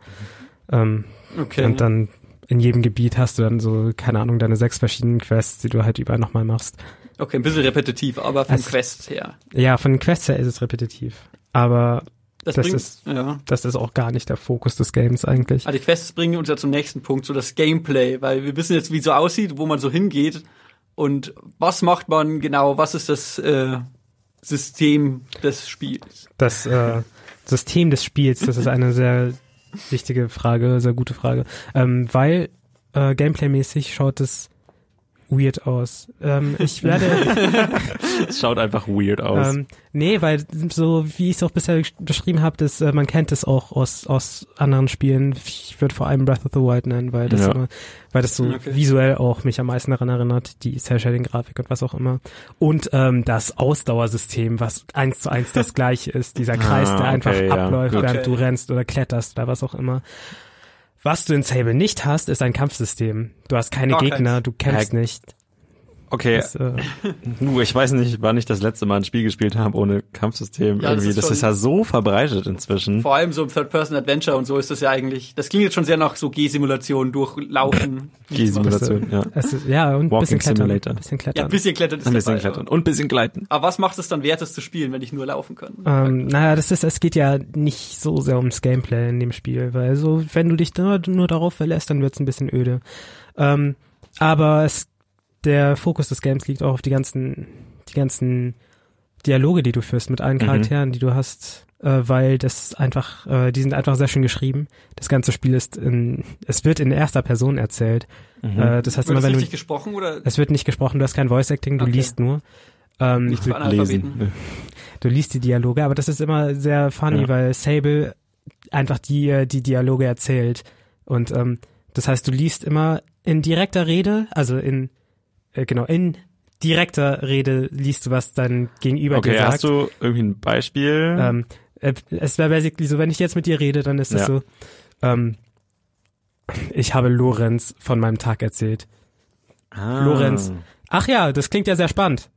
Ähm, 0.71 1.05
Okay. 1.39 1.65
Und 1.65 1.81
dann 1.81 2.09
in 2.47 2.61
jedem 2.61 2.83
Gebiet 2.83 3.17
hast 3.17 3.39
du 3.39 3.43
dann 3.43 3.59
so, 3.59 3.91
keine 3.97 4.21
Ahnung, 4.21 4.39
deine 4.39 4.57
sechs 4.57 4.77
verschiedenen 4.79 5.19
Quests, 5.19 5.63
die 5.63 5.71
du 5.71 5.83
halt 5.83 5.99
überall 5.99 6.19
nochmal 6.19 6.45
machst. 6.45 6.77
okay, 7.19 7.37
ein 7.39 7.43
bisschen 7.43 7.63
repetitiv, 7.63 8.19
aber 8.19 8.45
vom 8.45 8.57
Es- 8.57 8.67
Quest 8.67 9.09
her. 9.09 9.35
Ja, 9.55 9.79
von 9.79 9.99
Quests 9.99 10.29
her 10.29 10.39
ist 10.39 10.47
es 10.47 10.61
repetitiv. 10.61 11.17
Aber 11.55 12.03
Das, 12.45 12.57
das 12.57 12.65
bringt, 12.67 12.77
ist- 12.77 13.07
ja. 13.07 13.39
das 13.47 13.65
ist 13.65 13.77
auch 13.77 13.95
gar 13.95 14.11
nicht 14.13 14.29
der 14.29 14.37
Fokus 14.37 14.77
des 14.77 14.93
Games 14.93 15.25
eigentlich. 15.25 15.67
Ah, 15.67 15.73
die 15.73 15.79
Quests 15.79 16.13
bringen 16.13 16.37
uns 16.37 16.51
ja 16.51 16.57
zum 16.59 16.69
nächsten 16.69 17.01
Punkt, 17.01 17.25
so 17.25 17.33
das 17.33 17.55
Gameplay, 17.55 18.21
weil 18.21 18.45
wir 18.45 18.55
wissen 18.57 18.75
jetzt, 18.75 18.93
wie 18.93 18.99
es 18.99 19.05
so 19.05 19.13
aussieht, 19.13 19.57
wo 19.57 19.65
man 19.65 19.79
so 19.79 19.91
hingeht 19.91 20.43
und 20.95 21.35
was 21.59 21.83
macht 21.83 22.09
man 22.09 22.41
genau, 22.41 22.79
was 22.79 22.95
ist 22.95 23.09
das 23.09 23.39
äh, 23.39 23.79
System 24.43 25.23
des 25.43 25.69
Spiels. 25.69 26.29
Das 26.37 26.67
äh, 26.67 27.03
System 27.45 27.91
des 27.91 28.05
Spiels, 28.05 28.41
das 28.41 28.57
ist 28.57 28.67
eine 28.67 28.93
sehr 28.93 29.33
wichtige 29.91 30.29
Frage, 30.29 30.81
sehr 30.81 30.93
gute 30.93 31.15
Frage. 31.15 31.45
Ähm, 31.75 32.09
weil 32.13 32.51
äh, 32.93 33.15
gameplaymäßig 33.15 33.95
schaut 33.95 34.21
es 34.21 34.51
weird 35.37 35.67
aus. 35.67 36.13
Ähm, 36.23 36.57
ich 36.59 36.83
werde, 36.85 37.07
Es 38.29 38.39
schaut 38.41 38.59
einfach 38.59 38.87
weird 38.87 39.21
aus. 39.21 39.55
ähm, 39.55 39.67
nee, 39.93 40.21
weil 40.23 40.45
so 40.71 41.05
wie 41.17 41.31
ich 41.31 41.37
es 41.37 41.43
auch 41.43 41.51
bisher 41.51 41.83
beschrieben 41.99 42.43
habe, 42.43 42.57
das, 42.59 42.81
äh, 42.81 42.93
man 42.93 43.07
kennt 43.07 43.33
es 43.33 43.45
auch 43.45 43.73
aus 43.73 44.07
aus 44.07 44.47
anderen 44.57 44.89
Spielen. 44.89 45.35
Ich 45.45 45.77
würde 45.81 45.95
vor 45.95 46.07
allem 46.07 46.25
Breath 46.25 46.45
of 46.45 46.53
the 46.53 46.61
Wild 46.61 46.87
nennen, 46.87 47.13
weil 47.13 47.29
das 47.29 47.41
Ja. 47.41 47.53
immer, 47.53 47.69
weil 48.13 48.23
das 48.23 48.37
so 48.37 48.45
Okay. 48.45 48.75
visuell 48.75 49.17
auch 49.17 49.43
mich 49.45 49.59
am 49.59 49.67
meisten 49.67 49.91
daran 49.91 50.09
erinnert, 50.09 50.63
die 50.65 50.77
Cell-Shading-Grafik 50.77 51.59
und 51.59 51.71
was 51.71 51.83
auch 51.83 51.95
immer. 51.95 52.21
Und 52.59 52.91
ähm, 52.93 53.25
das 53.25 53.57
Ausdauersystem, 53.59 54.61
was 54.61 54.85
eins 54.93 55.21
zu 55.21 55.31
eins 55.31 55.53
das 55.53 55.75
gleiche 55.75 56.11
ist, 56.11 56.39
dieser 56.39 56.57
Kreis, 56.59 56.91
Ah, 56.91 56.97
der 56.99 57.07
einfach 57.07 57.31
okay, 57.33 57.49
ja, 57.49 57.65
abläuft, 57.67 57.95
gut. 57.95 58.03
während 58.03 58.21
Okay. 58.21 58.31
du 58.31 58.35
rennst 58.35 58.71
oder 58.71 58.85
kletterst 58.85 59.39
oder 59.39 59.47
was 59.49 59.63
auch 59.63 59.75
immer. 59.75 60.03
Was 61.03 61.25
du 61.25 61.35
in 61.35 61.43
Sable 61.43 61.75
nicht 61.75 62.05
hast, 62.05 62.29
ist 62.29 62.43
ein 62.43 62.53
Kampfsystem. 62.53 63.33
Du 63.49 63.57
hast 63.57 63.71
keine 63.73 63.93
Gar 63.93 64.01
Gegner, 64.01 64.33
keins. 64.35 64.43
du 64.45 64.53
kämpfst 64.53 64.93
Ja, 64.93 64.99
nicht. 65.01 65.37
Okay, 66.13 66.37
Das, 66.37 66.55
äh, 66.55 66.73
Uh, 67.41 67.61
ich 67.61 67.75
weiß 67.75 67.93
nicht, 67.93 68.23
wann 68.23 68.37
ich 68.37 68.45
das 68.45 68.63
letzte 68.63 68.87
Mal 68.87 68.97
ein 68.99 69.05
Spiel 69.05 69.23
gespielt 69.25 69.57
habe 69.57 69.77
ohne 69.77 70.03
Kampfsystem. 70.13 70.77
Ja, 70.81 70.83
das 70.83 70.91
Irgendwie, 71.05 71.09
ist 71.09 71.17
das 71.19 71.25
schon- 71.27 71.33
ist 71.33 71.43
ja 71.43 71.53
so 71.53 71.83
verbreitet 71.85 72.47
inzwischen. 72.47 73.01
Vor 73.03 73.15
allem 73.17 73.33
so 73.33 73.43
im 73.43 73.49
Third-Person-Adventure 73.49 74.37
und 74.37 74.45
so 74.47 74.59
ist 74.59 74.71
das 74.71 74.81
ja 74.81 74.91
eigentlich, 74.91 75.35
das 75.35 75.49
klingt 75.49 75.65
jetzt 75.65 75.75
schon 75.75 75.85
sehr 75.85 75.97
nach 75.97 76.15
so 76.17 76.31
G-Simulationen 76.31 77.13
durchlaufen. 77.13 78.11
G-Simulation, 78.31 79.09
ja. 79.11 79.25
es 79.35 79.53
ist, 79.53 79.67
ja, 79.67 79.97
und 79.97 80.13
ein 80.13 80.19
bisschen 80.21 80.39
klettern. 80.39 80.57
Simulator. 80.69 80.93
Ein 80.93 80.97
bisschen 80.97 81.19
Ja, 81.19 81.23
klettern. 81.23 81.45
ein 81.45 81.51
bisschen 81.51 81.75
klettern 81.75 81.99
ist 82.01 82.07
Ein 82.07 82.13
bisschen 82.15 82.33
dabei, 82.37 82.41
klettern 82.41 82.69
und 82.69 82.81
ein 82.81 82.85
bisschen 82.85 83.09
gleiten. 83.09 83.47
Aber, 83.49 83.59
aber 83.63 83.69
was 83.69 83.79
macht 83.79 83.99
es 83.99 84.09
dann 84.09 84.23
wert, 84.23 84.43
es 84.43 84.53
zu 84.53 84.61
spielen, 84.61 84.93
wenn 84.93 85.03
ich 85.03 85.13
nur 85.13 85.27
laufen 85.27 85.57
kann? 85.57 85.75
Ähm, 85.87 86.27
naja, 86.27 86.55
das 86.57 86.71
ist, 86.71 86.85
es 86.85 87.01
geht 87.01 87.15
ja 87.17 87.39
nicht 87.55 88.01
so 88.01 88.21
sehr 88.21 88.37
ums 88.39 88.61
Gameplay 88.61 89.09
in 89.09 89.21
dem 89.21 89.33
Spiel, 89.33 89.73
weil 89.75 89.97
so, 89.97 90.23
wenn 90.33 90.49
du 90.49 90.57
dich 90.57 90.75
nur, 90.77 91.01
nur 91.07 91.27
darauf 91.29 91.55
verlässt, 91.55 91.91
dann 91.91 92.03
wird's 92.03 92.21
ein 92.21 92.25
bisschen 92.27 92.49
öde. 92.55 92.81
Ähm, 93.37 93.77
aber 94.19 94.65
es, 94.65 94.89
der 95.45 95.77
Fokus 95.77 96.09
des 96.09 96.23
Games 96.23 96.47
liegt 96.49 96.63
auch 96.63 96.75
auf 96.75 96.83
die 96.83 96.91
ganzen, 96.91 97.47
die 97.89 97.95
ganzen 97.95 98.55
Dialoge, 99.27 99.63
die 99.63 99.73
du 99.73 99.83
führst 99.83 100.11
mit 100.11 100.21
allen 100.21 100.37
Mhm. 100.37 100.41
Charakteren, 100.43 100.93
die 100.93 100.99
du 100.99 101.15
hast, 101.15 101.67
äh, 101.81 102.01
weil 102.03 102.39
das 102.39 102.75
einfach, 102.75 103.27
äh, 103.27 103.53
die 103.53 103.63
sind 103.63 103.75
einfach 103.75 103.95
sehr 103.97 104.09
schön 104.09 104.23
geschrieben. 104.23 104.67
Das 104.97 105.09
ganze 105.09 105.33
Spiel 105.33 105.55
ist 105.55 105.77
in, 105.77 106.25
es 106.47 106.65
wird 106.65 106.81
in 106.81 106.91
erster 106.91 107.23
Person 107.23 107.59
erzählt. 107.59 108.07
Mhm. 108.43 108.59
Äh, 108.61 108.83
das 108.83 108.97
heißt 108.99 109.09
Wird 109.09 109.19
immer, 109.19 109.27
wenn 109.27 109.39
du, 109.39 109.47
gesprochen 109.47 109.95
oder 109.95 110.21
es 110.25 110.39
wird 110.39 110.51
nicht 110.51 110.65
gesprochen, 110.65 110.99
du 110.99 111.05
hast 111.05 111.15
kein 111.15 111.29
Voice 111.29 111.51
Acting, 111.51 111.79
du 111.79 111.85
Okay. 111.85 111.93
liest 111.93 112.19
nur. 112.21 112.41
Ähm, 113.01 113.27
nicht 113.27 113.45
du, 113.47 113.51
für 113.51 113.57
Analphabeten? 113.57 114.19
Lesen. 114.19 114.33
du 115.01 115.09
liest 115.09 115.35
die 115.35 115.41
Dialoge, 115.41 115.83
aber 115.85 115.95
das 115.95 116.09
ist 116.09 116.21
immer 116.21 116.55
sehr 116.55 116.91
funny, 116.91 117.23
Ja. 117.23 117.29
weil 117.29 117.55
Sable 117.55 118.15
einfach 118.71 118.99
die, 118.99 119.29
äh, 119.31 119.47
die 119.47 119.63
Dialoge 119.63 120.05
erzählt. 120.05 120.63
Und 121.05 121.31
ähm, 121.33 121.59
das 121.95 122.07
heißt, 122.09 122.27
du 122.27 122.33
liest 122.33 122.65
immer 122.65 123.03
in 123.25 123.43
direkter 123.43 123.87
Rede, 123.87 124.27
also 124.31 124.57
in, 124.59 124.91
äh, 125.55 125.65
genau, 125.67 125.85
in 125.85 126.17
direkter 126.63 127.23
Rede 127.23 127.69
liest 127.73 128.07
du, 128.07 128.11
was 128.11 128.33
dein 128.35 128.71
Gegenüber 128.81 129.19
Okay, 129.19 129.33
dir 129.33 129.39
sagt. 129.39 129.53
hast 129.55 129.65
du 129.65 129.89
irgendwie 130.01 130.23
ein 130.23 130.41
Beispiel? 130.41 131.17
ähm, 131.19 131.45
äh, 131.81 131.95
es 132.11 132.39
wäre 132.39 132.49
basically 132.51 132.87
so, 132.87 132.99
wenn 132.99 133.11
ich 133.11 133.19
jetzt 133.19 133.35
mit 133.37 133.47
dir 133.47 133.59
rede, 133.61 133.83
dann 133.83 133.99
ist 133.99 134.13
es 134.15 134.21
Ja. 134.23 134.27
so, 134.27 134.43
ähm, 135.03 135.37
ich 136.73 136.95
habe 136.95 137.09
Lorenz 137.09 137.75
von 137.79 137.99
meinem 137.99 138.19
Tag 138.19 138.43
erzählt. 138.43 138.87
ah. 139.71 140.05
Lorenz. 140.05 140.53
Ach 140.89 141.09
ja, 141.09 141.33
das 141.33 141.49
klingt 141.51 141.67
ja 141.67 141.77
sehr 141.77 141.89
spannend. 141.89 142.31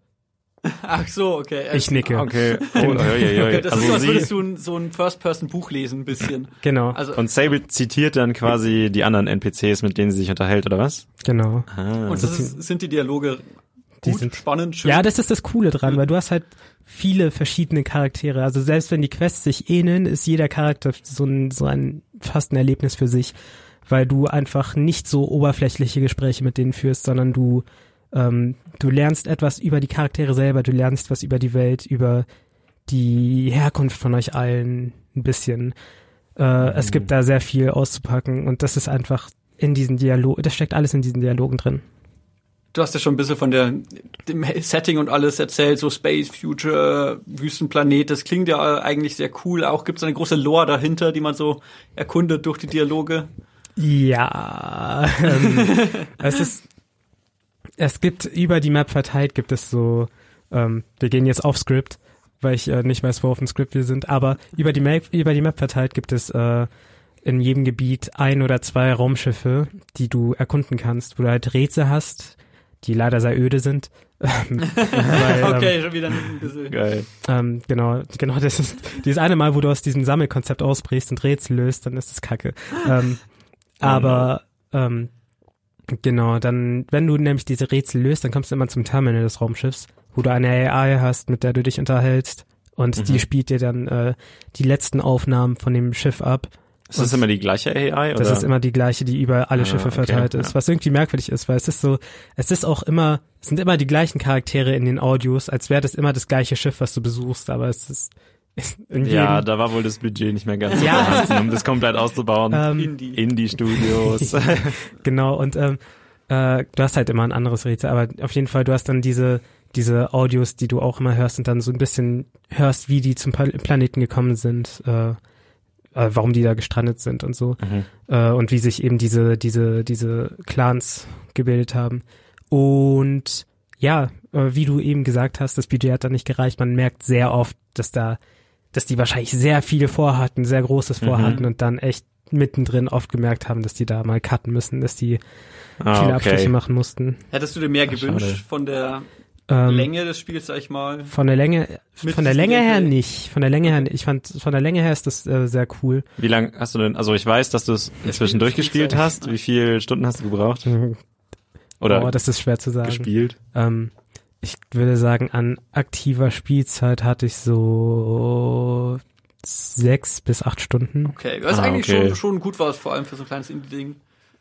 Ach 0.81 1.07
so, 1.07 1.37
okay. 1.37 1.65
Ich 1.73 1.91
nicke. 1.91 2.17
Okay. 2.19 2.57
Oh. 2.75 2.91
Okay, 2.91 3.61
das 3.61 3.75
ist 3.77 3.87
so, 3.87 3.93
Also 3.93 3.93
als 3.93 4.07
würdest 4.07 4.27
sie 4.29 4.33
du 4.35 4.41
ein, 4.41 4.57
so 4.57 4.77
ein 4.77 4.91
First-Person-Buch 4.91 5.71
lesen, 5.71 6.01
ein 6.01 6.05
bisschen. 6.05 6.47
Genau, 6.61 6.91
Also, 6.91 7.15
und 7.15 7.29
Sable 7.29 7.67
zitiert 7.67 8.15
dann 8.15 8.33
quasi 8.33 8.89
die 8.91 9.03
anderen 9.03 9.27
NPCs, 9.27 9.81
mit 9.81 9.97
denen 9.97 10.11
sie 10.11 10.17
sich 10.17 10.29
unterhält, 10.29 10.65
oder 10.65 10.77
was? 10.77 11.07
genau. 11.23 11.63
Ah. 11.75 12.07
und 12.09 12.21
das 12.21 12.39
ist, 12.39 12.63
sind 12.63 12.81
die 12.81 12.89
Dialoge 12.89 13.39
die 14.03 14.11
Gut, 14.11 14.19
sind 14.19 14.35
spannend, 14.35 14.75
schön. 14.75 14.89
ja, 14.91 15.01
das 15.01 15.17
ist 15.17 15.31
das 15.31 15.41
Coole 15.41 15.71
dran, 15.71 15.97
weil 15.97 16.05
du 16.05 16.15
hast 16.15 16.29
halt 16.29 16.43
viele 16.83 17.31
verschiedene 17.31 17.83
Charaktere. 17.83 18.43
Also 18.43 18.61
selbst 18.61 18.91
wenn 18.91 19.01
die 19.01 19.09
Quests 19.09 19.43
sich 19.43 19.69
ähneln, 19.69 20.05
ist 20.05 20.27
jeder 20.27 20.47
Charakter 20.47 20.91
so 21.01 21.25
ein, 21.25 21.49
so 21.49 21.65
ein 21.65 22.03
fast 22.21 22.51
ein 22.51 22.57
Erlebnis 22.57 22.93
für 22.93 23.07
sich, 23.07 23.33
weil 23.89 24.05
du 24.05 24.27
einfach 24.27 24.75
nicht 24.75 25.07
so 25.07 25.27
oberflächliche 25.27 26.01
Gespräche 26.01 26.43
mit 26.43 26.57
denen 26.57 26.73
führst, 26.73 27.03
sondern 27.05 27.33
du 27.33 27.63
ähm, 28.15 28.55
du 28.79 28.89
lernst 28.89 29.27
etwas 29.27 29.59
über 29.59 29.79
die 29.79 29.87
Charaktere 29.87 30.33
selber, 30.33 30.63
du 30.63 30.71
lernst 30.71 31.11
was 31.11 31.21
über 31.21 31.37
die 31.37 31.53
Welt, 31.53 31.85
über 31.85 32.25
die 32.89 33.51
Herkunft 33.51 33.97
von 33.97 34.13
euch 34.13 34.33
allen 34.33 34.93
ein 35.15 35.23
bisschen. 35.23 35.73
Äh, 36.37 36.71
Es 36.71 36.91
gibt 36.91 37.11
da 37.11 37.23
sehr 37.23 37.41
viel 37.41 37.69
auszupacken 37.69 38.47
und 38.47 38.63
das 38.63 38.77
ist 38.77 38.87
einfach 38.87 39.29
in 39.57 39.73
diesen 39.73 39.97
Dialog, 39.97 40.41
das 40.41 40.53
steckt 40.53 40.73
alles 40.73 40.93
in 40.93 41.01
diesen 41.01 41.21
Dialogen 41.21 41.57
drin. 41.57 41.81
Du 42.73 42.81
hast 42.81 42.93
ja 42.93 42.99
schon 42.99 43.13
ein 43.13 43.17
bisschen 43.17 43.37
von 43.37 43.51
der, 43.51 43.73
dem 44.27 44.43
Setting 44.59 44.97
und 44.97 45.07
alles 45.07 45.39
erzählt, 45.39 45.79
so 45.79 45.89
Space, 45.89 46.27
Future, 46.27 47.21
Wüstenplanet. 47.25 48.09
Das 48.09 48.25
klingt 48.25 48.49
ja 48.49 48.81
eigentlich 48.81 49.15
sehr 49.15 49.29
cool. 49.45 49.63
Auch 49.63 49.85
gibt 49.85 49.99
es 49.99 50.03
eine 50.03 50.13
große 50.13 50.35
Lore 50.35 50.65
dahinter, 50.65 51.13
die 51.13 51.21
man 51.21 51.35
so 51.35 51.61
erkundet 51.95 52.45
durch 52.45 52.57
die 52.57 52.67
Dialoge. 52.67 53.29
Ja, 53.77 55.07
ähm, 55.23 55.69
es 56.17 56.41
ist, 56.41 56.63
es 57.77 58.01
gibt 58.01 58.25
über 58.25 58.59
die 58.59 58.69
Map 58.69 58.89
verteilt 58.89 59.35
gibt 59.35 59.51
es 59.51 59.69
so, 59.69 60.07
ähm, 60.51 60.83
wir 60.99 61.09
gehen 61.09 61.25
jetzt 61.25 61.43
auf 61.43 61.57
Script, 61.57 61.99
weil 62.41 62.55
ich 62.55 62.67
äh, 62.67 62.83
nicht 62.83 63.03
weiß, 63.03 63.23
wo 63.23 63.29
auf 63.29 63.37
dem 63.37 63.47
Script 63.47 63.75
wir 63.75 63.83
sind, 63.83 64.09
aber 64.09 64.37
über 64.55 64.73
die 64.73 64.81
Map, 64.81 65.05
über 65.11 65.33
die 65.33 65.41
Map 65.41 65.57
verteilt 65.57 65.93
gibt 65.93 66.11
es 66.11 66.29
äh, 66.29 66.67
in 67.21 67.41
jedem 67.41 67.65
Gebiet 67.65 68.11
ein 68.19 68.41
oder 68.41 68.61
zwei 68.61 68.93
Raumschiffe, 68.93 69.67
die 69.97 70.09
du 70.09 70.33
erkunden 70.33 70.77
kannst, 70.77 71.17
wo 71.17 71.23
du 71.23 71.29
halt 71.29 71.53
Rätsel 71.53 71.89
hast, 71.89 72.37
die 72.83 72.93
leider 72.93 73.19
sehr 73.19 73.37
öde 73.37 73.59
sind. 73.59 73.89
Ähm, 74.21 74.61
weil, 74.75 75.39
ähm, 75.39 75.53
Okay, 75.55 75.81
schon 75.81 75.93
wieder 75.93 76.07
ein 76.07 76.39
bisschen. 76.39 76.71
Geil. 76.71 77.05
ähm, 77.27 77.61
genau, 77.67 78.03
genau, 78.17 78.39
das 78.39 78.59
ist 78.59 78.77
dieses 79.03 79.17
eine 79.17 79.35
Mal, 79.35 79.55
wo 79.55 79.61
du 79.61 79.69
aus 79.69 79.81
diesem 79.81 80.05
Sammelkonzept 80.05 80.61
ausbrichst 80.61 81.11
und 81.11 81.23
Rätsel 81.23 81.57
löst, 81.57 81.85
dann 81.85 81.97
ist 81.97 82.11
es 82.11 82.21
kacke. 82.21 82.53
Ähm, 82.87 83.17
aber 83.79 84.43
ähm, 84.71 85.09
genau, 86.01 86.39
dann, 86.39 86.85
wenn 86.91 87.07
du 87.07 87.17
nämlich 87.17 87.45
diese 87.45 87.71
Rätsel 87.71 88.01
löst, 88.01 88.23
dann 88.23 88.31
kommst 88.31 88.51
du 88.51 88.55
immer 88.55 88.67
zum 88.67 88.83
Terminal 88.83 89.23
des 89.23 89.41
Raumschiffs, 89.41 89.87
wo 90.15 90.21
du 90.21 90.31
eine 90.31 90.71
AI 90.71 90.99
hast, 90.99 91.29
mit 91.29 91.43
der 91.43 91.53
du 91.53 91.63
dich 91.63 91.79
unterhältst 91.79 92.45
und 92.75 93.07
die 93.07 93.19
spielt 93.19 93.49
dir 93.49 93.59
dann 93.59 93.87
äh, 93.87 94.13
die 94.55 94.63
letzten 94.63 95.01
Aufnahmen 95.01 95.55
von 95.55 95.73
dem 95.73 95.93
Schiff 95.93 96.21
ab. 96.21 96.47
Ist 96.87 96.99
das 96.99 97.13
immer 97.13 97.25
die 97.25 97.39
gleiche 97.39 97.75
AI? 97.75 98.13
Das 98.13 98.27
oder? 98.27 98.37
ist 98.37 98.43
immer 98.43 98.59
die 98.59 98.71
gleiche, 98.71 99.05
die 99.05 99.19
über 99.19 99.49
alle 99.49 99.63
Ah, 99.63 99.65
Schiffe 99.65 99.87
okay, 99.87 100.05
verteilt 100.05 100.35
ist, 100.35 100.49
ja. 100.49 100.55
was 100.55 100.67
irgendwie 100.67 100.91
merkwürdig 100.91 101.31
ist, 101.31 101.49
weil 101.49 101.57
es 101.57 101.67
ist 101.67 101.81
so, 101.81 101.97
es 102.35 102.51
ist 102.51 102.63
auch 102.63 102.83
immer, 102.83 103.21
es 103.41 103.47
sind 103.47 103.59
immer 103.59 103.77
die 103.77 103.87
gleichen 103.87 104.19
Charaktere 104.19 104.75
in 104.75 104.85
den 104.85 104.99
Audios, 104.99 105.49
als 105.49 105.71
wäre 105.71 105.81
das 105.81 105.95
immer 105.95 106.13
das 106.13 106.27
gleiche 106.27 106.55
Schiff, 106.55 106.81
was 106.81 106.93
du 106.93 107.01
besuchst, 107.01 107.49
aber 107.49 107.69
es 107.69 107.89
ist 107.89 108.11
ja, 108.89 109.41
da 109.41 109.57
war 109.57 109.71
wohl 109.73 109.83
das 109.83 109.99
Budget 109.99 110.33
nicht 110.33 110.45
mehr 110.45 110.57
ganz 110.57 110.79
so 110.79 110.85
Ja. 110.85 111.03
vorhanden, 111.03 111.47
um 111.47 111.51
das 111.51 111.63
komplett 111.63 111.95
auszubauen. 111.95 112.53
ähm, 112.55 112.79
Indie. 112.79 113.13
Indie-Studios. 113.13 114.35
Genau, 115.03 115.35
und 115.35 115.55
ähm, 115.55 115.77
äh, 116.29 116.63
du 116.75 116.83
hast 116.83 116.97
halt 116.97 117.09
immer 117.09 117.23
ein 117.23 117.31
anderes 117.31 117.65
Rätsel, 117.65 117.89
aber 117.89 118.07
auf 118.23 118.31
jeden 118.31 118.47
Fall, 118.47 118.63
du 118.63 118.71
hast 118.73 118.85
dann 118.89 119.01
diese, 119.01 119.41
diese 119.75 120.13
Audios, 120.13 120.55
die 120.55 120.67
du 120.67 120.81
auch 120.81 120.99
immer 120.99 121.15
hörst 121.15 121.37
und 121.37 121.47
dann 121.47 121.61
so 121.61 121.71
ein 121.71 121.77
bisschen 121.77 122.25
hörst, 122.49 122.87
wie 122.89 123.01
die 123.01 123.15
zum 123.15 123.31
Pla- 123.33 123.51
Planeten 123.61 123.99
gekommen 123.99 124.35
sind, 124.35 124.81
äh, 124.87 125.09
äh, 125.09 125.15
warum 125.93 126.33
die 126.33 126.41
da 126.41 126.53
gestrandet 126.53 126.99
sind 126.99 127.23
und 127.23 127.35
so. 127.35 127.57
Mhm. 127.61 127.85
Äh, 128.07 128.31
und 128.31 128.51
wie 128.51 128.57
sich 128.59 128.83
eben 128.83 128.97
diese, 128.97 129.37
diese, 129.37 129.83
diese 129.83 130.37
Clans 130.45 131.07
gebildet 131.33 131.75
haben. 131.75 132.03
Und 132.49 133.45
ja, 133.77 134.05
äh, 134.31 134.51
wie 134.55 134.65
du 134.65 134.79
eben 134.79 135.03
gesagt 135.03 135.39
hast, 135.39 135.57
das 135.57 135.67
Budget 135.67 135.91
hat 135.91 136.03
da 136.05 136.09
nicht 136.09 136.25
gereicht. 136.25 136.59
Man 136.59 136.73
merkt 136.75 137.03
sehr 137.03 137.31
oft, 137.33 137.57
dass 137.73 137.91
da, 137.91 138.17
dass 138.75 138.85
die 138.85 138.97
wahrscheinlich 138.97 139.31
sehr 139.31 139.61
viele 139.61 139.87
vorhatten, 139.87 140.45
sehr 140.45 140.61
großes 140.61 141.01
Mhm. 141.01 141.05
vorhatten 141.05 141.45
und 141.45 141.61
dann 141.61 141.79
echt 141.79 142.05
mittendrin 142.31 142.87
oft 142.87 143.11
gemerkt 143.11 143.47
haben, 143.49 143.61
dass 143.63 143.73
die 143.73 143.85
da 143.85 144.03
mal 144.03 144.19
cutten 144.19 144.51
müssen, 144.51 144.81
dass 144.81 144.95
die 144.95 145.19
Ah, 145.79 145.95
viele 145.95 146.07
okay. 146.15 146.29
Abstriche 146.29 146.49
machen 146.49 146.73
mussten. 146.73 147.17
Hättest 147.31 147.55
du 147.55 147.59
dir 147.59 147.69
mehr 147.69 147.85
Ach, 147.87 147.91
gewünscht 147.93 148.25
schade. 148.25 148.39
von 148.47 148.65
der 148.65 149.01
Ähm, 149.47 149.75
Länge 149.75 150.05
des 150.05 150.17
Spiels, 150.17 150.47
sag 150.47 150.57
ich 150.57 150.69
mal? 150.71 151.03
Von 151.05 151.27
der 151.27 151.35
Länge, 151.35 151.67
von 151.93 152.23
der 152.23 152.33
Länge 152.33 152.55
her 152.59 152.81
nicht. 152.81 153.29
Von 153.29 153.41
der 153.41 153.51
Länge 153.51 153.69
her, 153.69 153.83
ich 153.91 154.03
fand, 154.03 154.27
von 154.39 154.51
der 154.51 154.59
Länge 154.61 154.81
her 154.81 154.91
ist 154.91 155.05
das 155.05 155.27
äh, 155.27 155.47
sehr 155.47 155.67
cool. 155.83 156.03
Wie 156.17 156.27
lang 156.27 156.53
hast 156.57 156.73
du 156.73 156.79
denn, 156.79 156.95
also 156.95 157.13
ich 157.13 157.23
weiß, 157.25 157.51
dass 157.51 157.65
du 157.65 157.73
es 157.73 157.91
inzwischen 158.05 158.39
durchgespielt 158.39 158.95
hast. 158.95 159.29
Wie 159.31 159.37
viele 159.37 159.81
Stunden 159.81 160.05
hast 160.07 160.21
du 160.21 160.23
gebraucht? 160.23 160.67
Oder 161.79 162.03
oh, 162.05 162.09
das 162.09 162.27
ist 162.27 162.39
schwer 162.41 162.57
zu 162.57 162.71
sagen. 162.71 162.87
gespielt? 162.87 163.37
Ähm, 163.53 163.91
ich 164.45 164.55
würde 164.71 164.95
sagen, 164.95 165.29
an 165.31 165.57
aktiver 165.71 166.29
Spielzeit 166.31 167.03
hatte 167.03 167.25
ich 167.25 167.35
so 167.37 168.99
sechs 169.45 170.21
bis 170.21 170.43
acht 170.43 170.61
Stunden. 170.61 171.07
Okay, 171.07 171.39
das 171.39 171.53
ist 171.53 171.59
Ah, 171.59 171.63
eigentlich 171.63 171.89
okay. 171.89 172.07
schon, 172.09 172.15
schon 172.15 172.39
gut 172.39 172.59
was, 172.59 172.77
vor 172.77 172.93
allem 172.93 173.05
für 173.05 173.15
so 173.15 173.23
ein 173.23 173.27
kleines 173.27 173.49
Indie-Ding. 173.49 173.95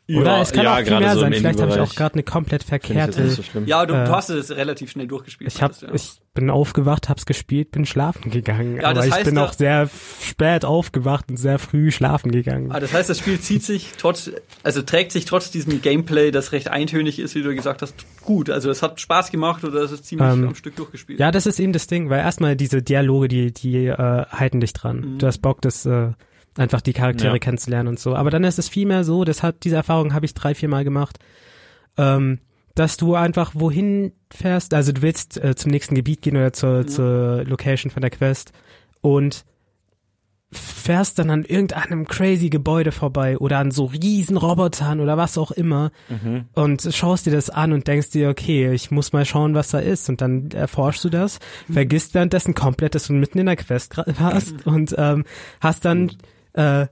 Oder 0.07 0.39
es 0.41 0.51
kann 0.51 0.67
auch 0.67 0.77
viel 0.77 0.99
mehr 0.99 1.13
so 1.15 1.21
sein. 1.21 1.33
Vielleicht 1.33 1.59
habe 1.61 1.71
ich 1.71 1.79
auch 1.79 1.95
gerade 1.95 2.13
eine 2.13 2.23
komplett 2.23 2.63
verkehrte. 2.63 3.21
nicht 3.23 3.51
so. 3.51 3.59
Ja, 3.65 3.85
du, 3.87 3.95
Äh, 3.95 4.05
du 4.05 4.11
hast 4.11 4.29
es 4.29 4.51
relativ 4.51 4.91
schnell 4.91 5.07
durchgespielt. 5.07 5.51
Ich 5.51 5.61
hab, 5.63 5.81
ja. 5.81 5.87
ich 5.93 6.21
bin 6.35 6.51
aufgewacht, 6.51 7.09
hab's 7.09 7.25
gespielt, 7.25 7.71
bin 7.71 7.85
schlafen 7.87 8.29
gegangen. 8.29 8.75
Ja, 8.77 8.83
aber 8.89 8.93
das 8.95 9.07
ich 9.07 9.13
heißt 9.13 9.25
bin 9.25 9.35
ja- 9.37 9.45
auch 9.45 9.53
sehr 9.53 9.89
spät 10.21 10.63
aufgewacht 10.63 11.25
und 11.29 11.37
sehr 11.37 11.57
früh 11.57 11.89
schlafen 11.91 12.31
gegangen. 12.31 12.71
Ah, 12.71 12.79
das 12.79 12.93
heißt, 12.93 13.09
das 13.09 13.17
Spiel 13.19 13.39
zieht 13.39 13.63
sich 13.63 13.93
trotz, 13.97 14.29
also 14.61 14.81
trägt 14.83 15.11
sich 15.11 15.25
trotz 15.25 15.49
diesem 15.49 15.81
Gameplay, 15.81 16.29
das 16.29 16.51
recht 16.51 16.67
eintönig 16.67 17.17
ist, 17.17 17.33
wie 17.33 17.41
du 17.41 17.55
gesagt 17.55 17.81
hast, 17.81 17.95
gut. 18.21 18.49
Also 18.51 18.69
es 18.69 18.83
hat 18.83 18.99
Spaß 18.99 19.31
gemacht 19.31 19.63
oder 19.63 19.81
es 19.81 19.91
ist 19.91 20.05
ziemlich 20.05 20.27
Ähm, 20.29 20.49
am 20.49 20.55
Stück 20.55 20.75
durchgespielt. 20.75 21.19
Ja, 21.19 21.31
das 21.31 21.47
ist 21.47 21.59
eben 21.59 21.73
das 21.73 21.87
Ding, 21.87 22.09
weil 22.11 22.19
erstmal 22.19 22.55
diese 22.55 22.83
Dialoge, 22.83 23.27
die, 23.27 23.51
die 23.51 23.87
äh, 23.87 23.97
halten 24.29 24.59
dich 24.59 24.73
dran. 24.73 25.13
Mhm. 25.13 25.17
Du 25.19 25.25
hast 25.25 25.39
Bock, 25.39 25.61
das 25.61 25.85
äh, 25.87 26.09
einfach 26.57 26.81
die 26.81 26.93
Charaktere 26.93 27.33
Ja. 27.33 27.39
kennenzulernen 27.39 27.87
und 27.89 27.99
so. 27.99 28.15
Aber 28.15 28.29
dann 28.29 28.43
ist 28.43 28.59
es 28.59 28.69
vielmehr 28.69 29.03
so, 29.03 29.23
das 29.23 29.43
hat 29.43 29.63
diese 29.63 29.75
Erfahrung 29.75 30.13
habe 30.13 30.25
ich 30.25 30.33
drei, 30.33 30.55
vier 30.55 30.69
Mal 30.69 30.83
gemacht, 30.83 31.19
ähm, 31.97 32.39
dass 32.75 32.97
du 32.97 33.15
einfach 33.15 33.51
wohin 33.55 34.11
fährst, 34.33 34.73
also 34.73 34.91
du 34.91 35.01
willst 35.01 35.41
äh, 35.43 35.55
zum 35.55 35.71
nächsten 35.71 35.95
Gebiet 35.95 36.21
gehen 36.21 36.35
oder 36.35 36.51
zur, 36.53 36.79
Ja. 36.81 36.87
zur 36.87 37.43
Location 37.45 37.89
von 37.91 38.01
der 38.01 38.09
Quest 38.11 38.51
und 39.01 39.45
fährst 40.51 41.19
dann 41.19 41.31
an 41.31 41.43
irgendeinem 41.43 42.07
crazy 42.07 42.49
Gebäude 42.49 42.91
vorbei 42.93 43.37
oder 43.37 43.57
an 43.57 43.71
so 43.71 43.85
riesen 43.85 44.37
Robotern 44.37 45.01
oder 45.01 45.17
was 45.17 45.37
auch 45.37 45.51
immer 45.51 45.91
Mhm. 46.09 46.45
und 46.53 46.87
schaust 46.93 47.25
dir 47.25 47.31
das 47.31 47.49
an 47.49 47.73
und 47.73 47.87
denkst 47.87 48.11
dir, 48.11 48.29
okay, 48.29 48.71
ich 48.71 48.89
muss 48.91 49.11
mal 49.11 49.25
schauen, 49.25 49.53
was 49.53 49.69
da 49.69 49.79
ist 49.79 50.07
und 50.07 50.21
dann 50.21 50.51
erforschst 50.51 51.03
du 51.03 51.09
das, 51.09 51.39
vergisst 51.69 52.13
währenddessen 52.13 52.53
komplett, 52.53 52.95
dass 52.95 53.07
du 53.07 53.13
mitten 53.13 53.39
in 53.39 53.47
der 53.47 53.57
Quest 53.57 53.97
warst 53.97 54.65
und 54.65 54.95
ähm, 54.97 55.25
hast 55.59 55.83
dann 55.83 56.11
äh, 56.55 56.87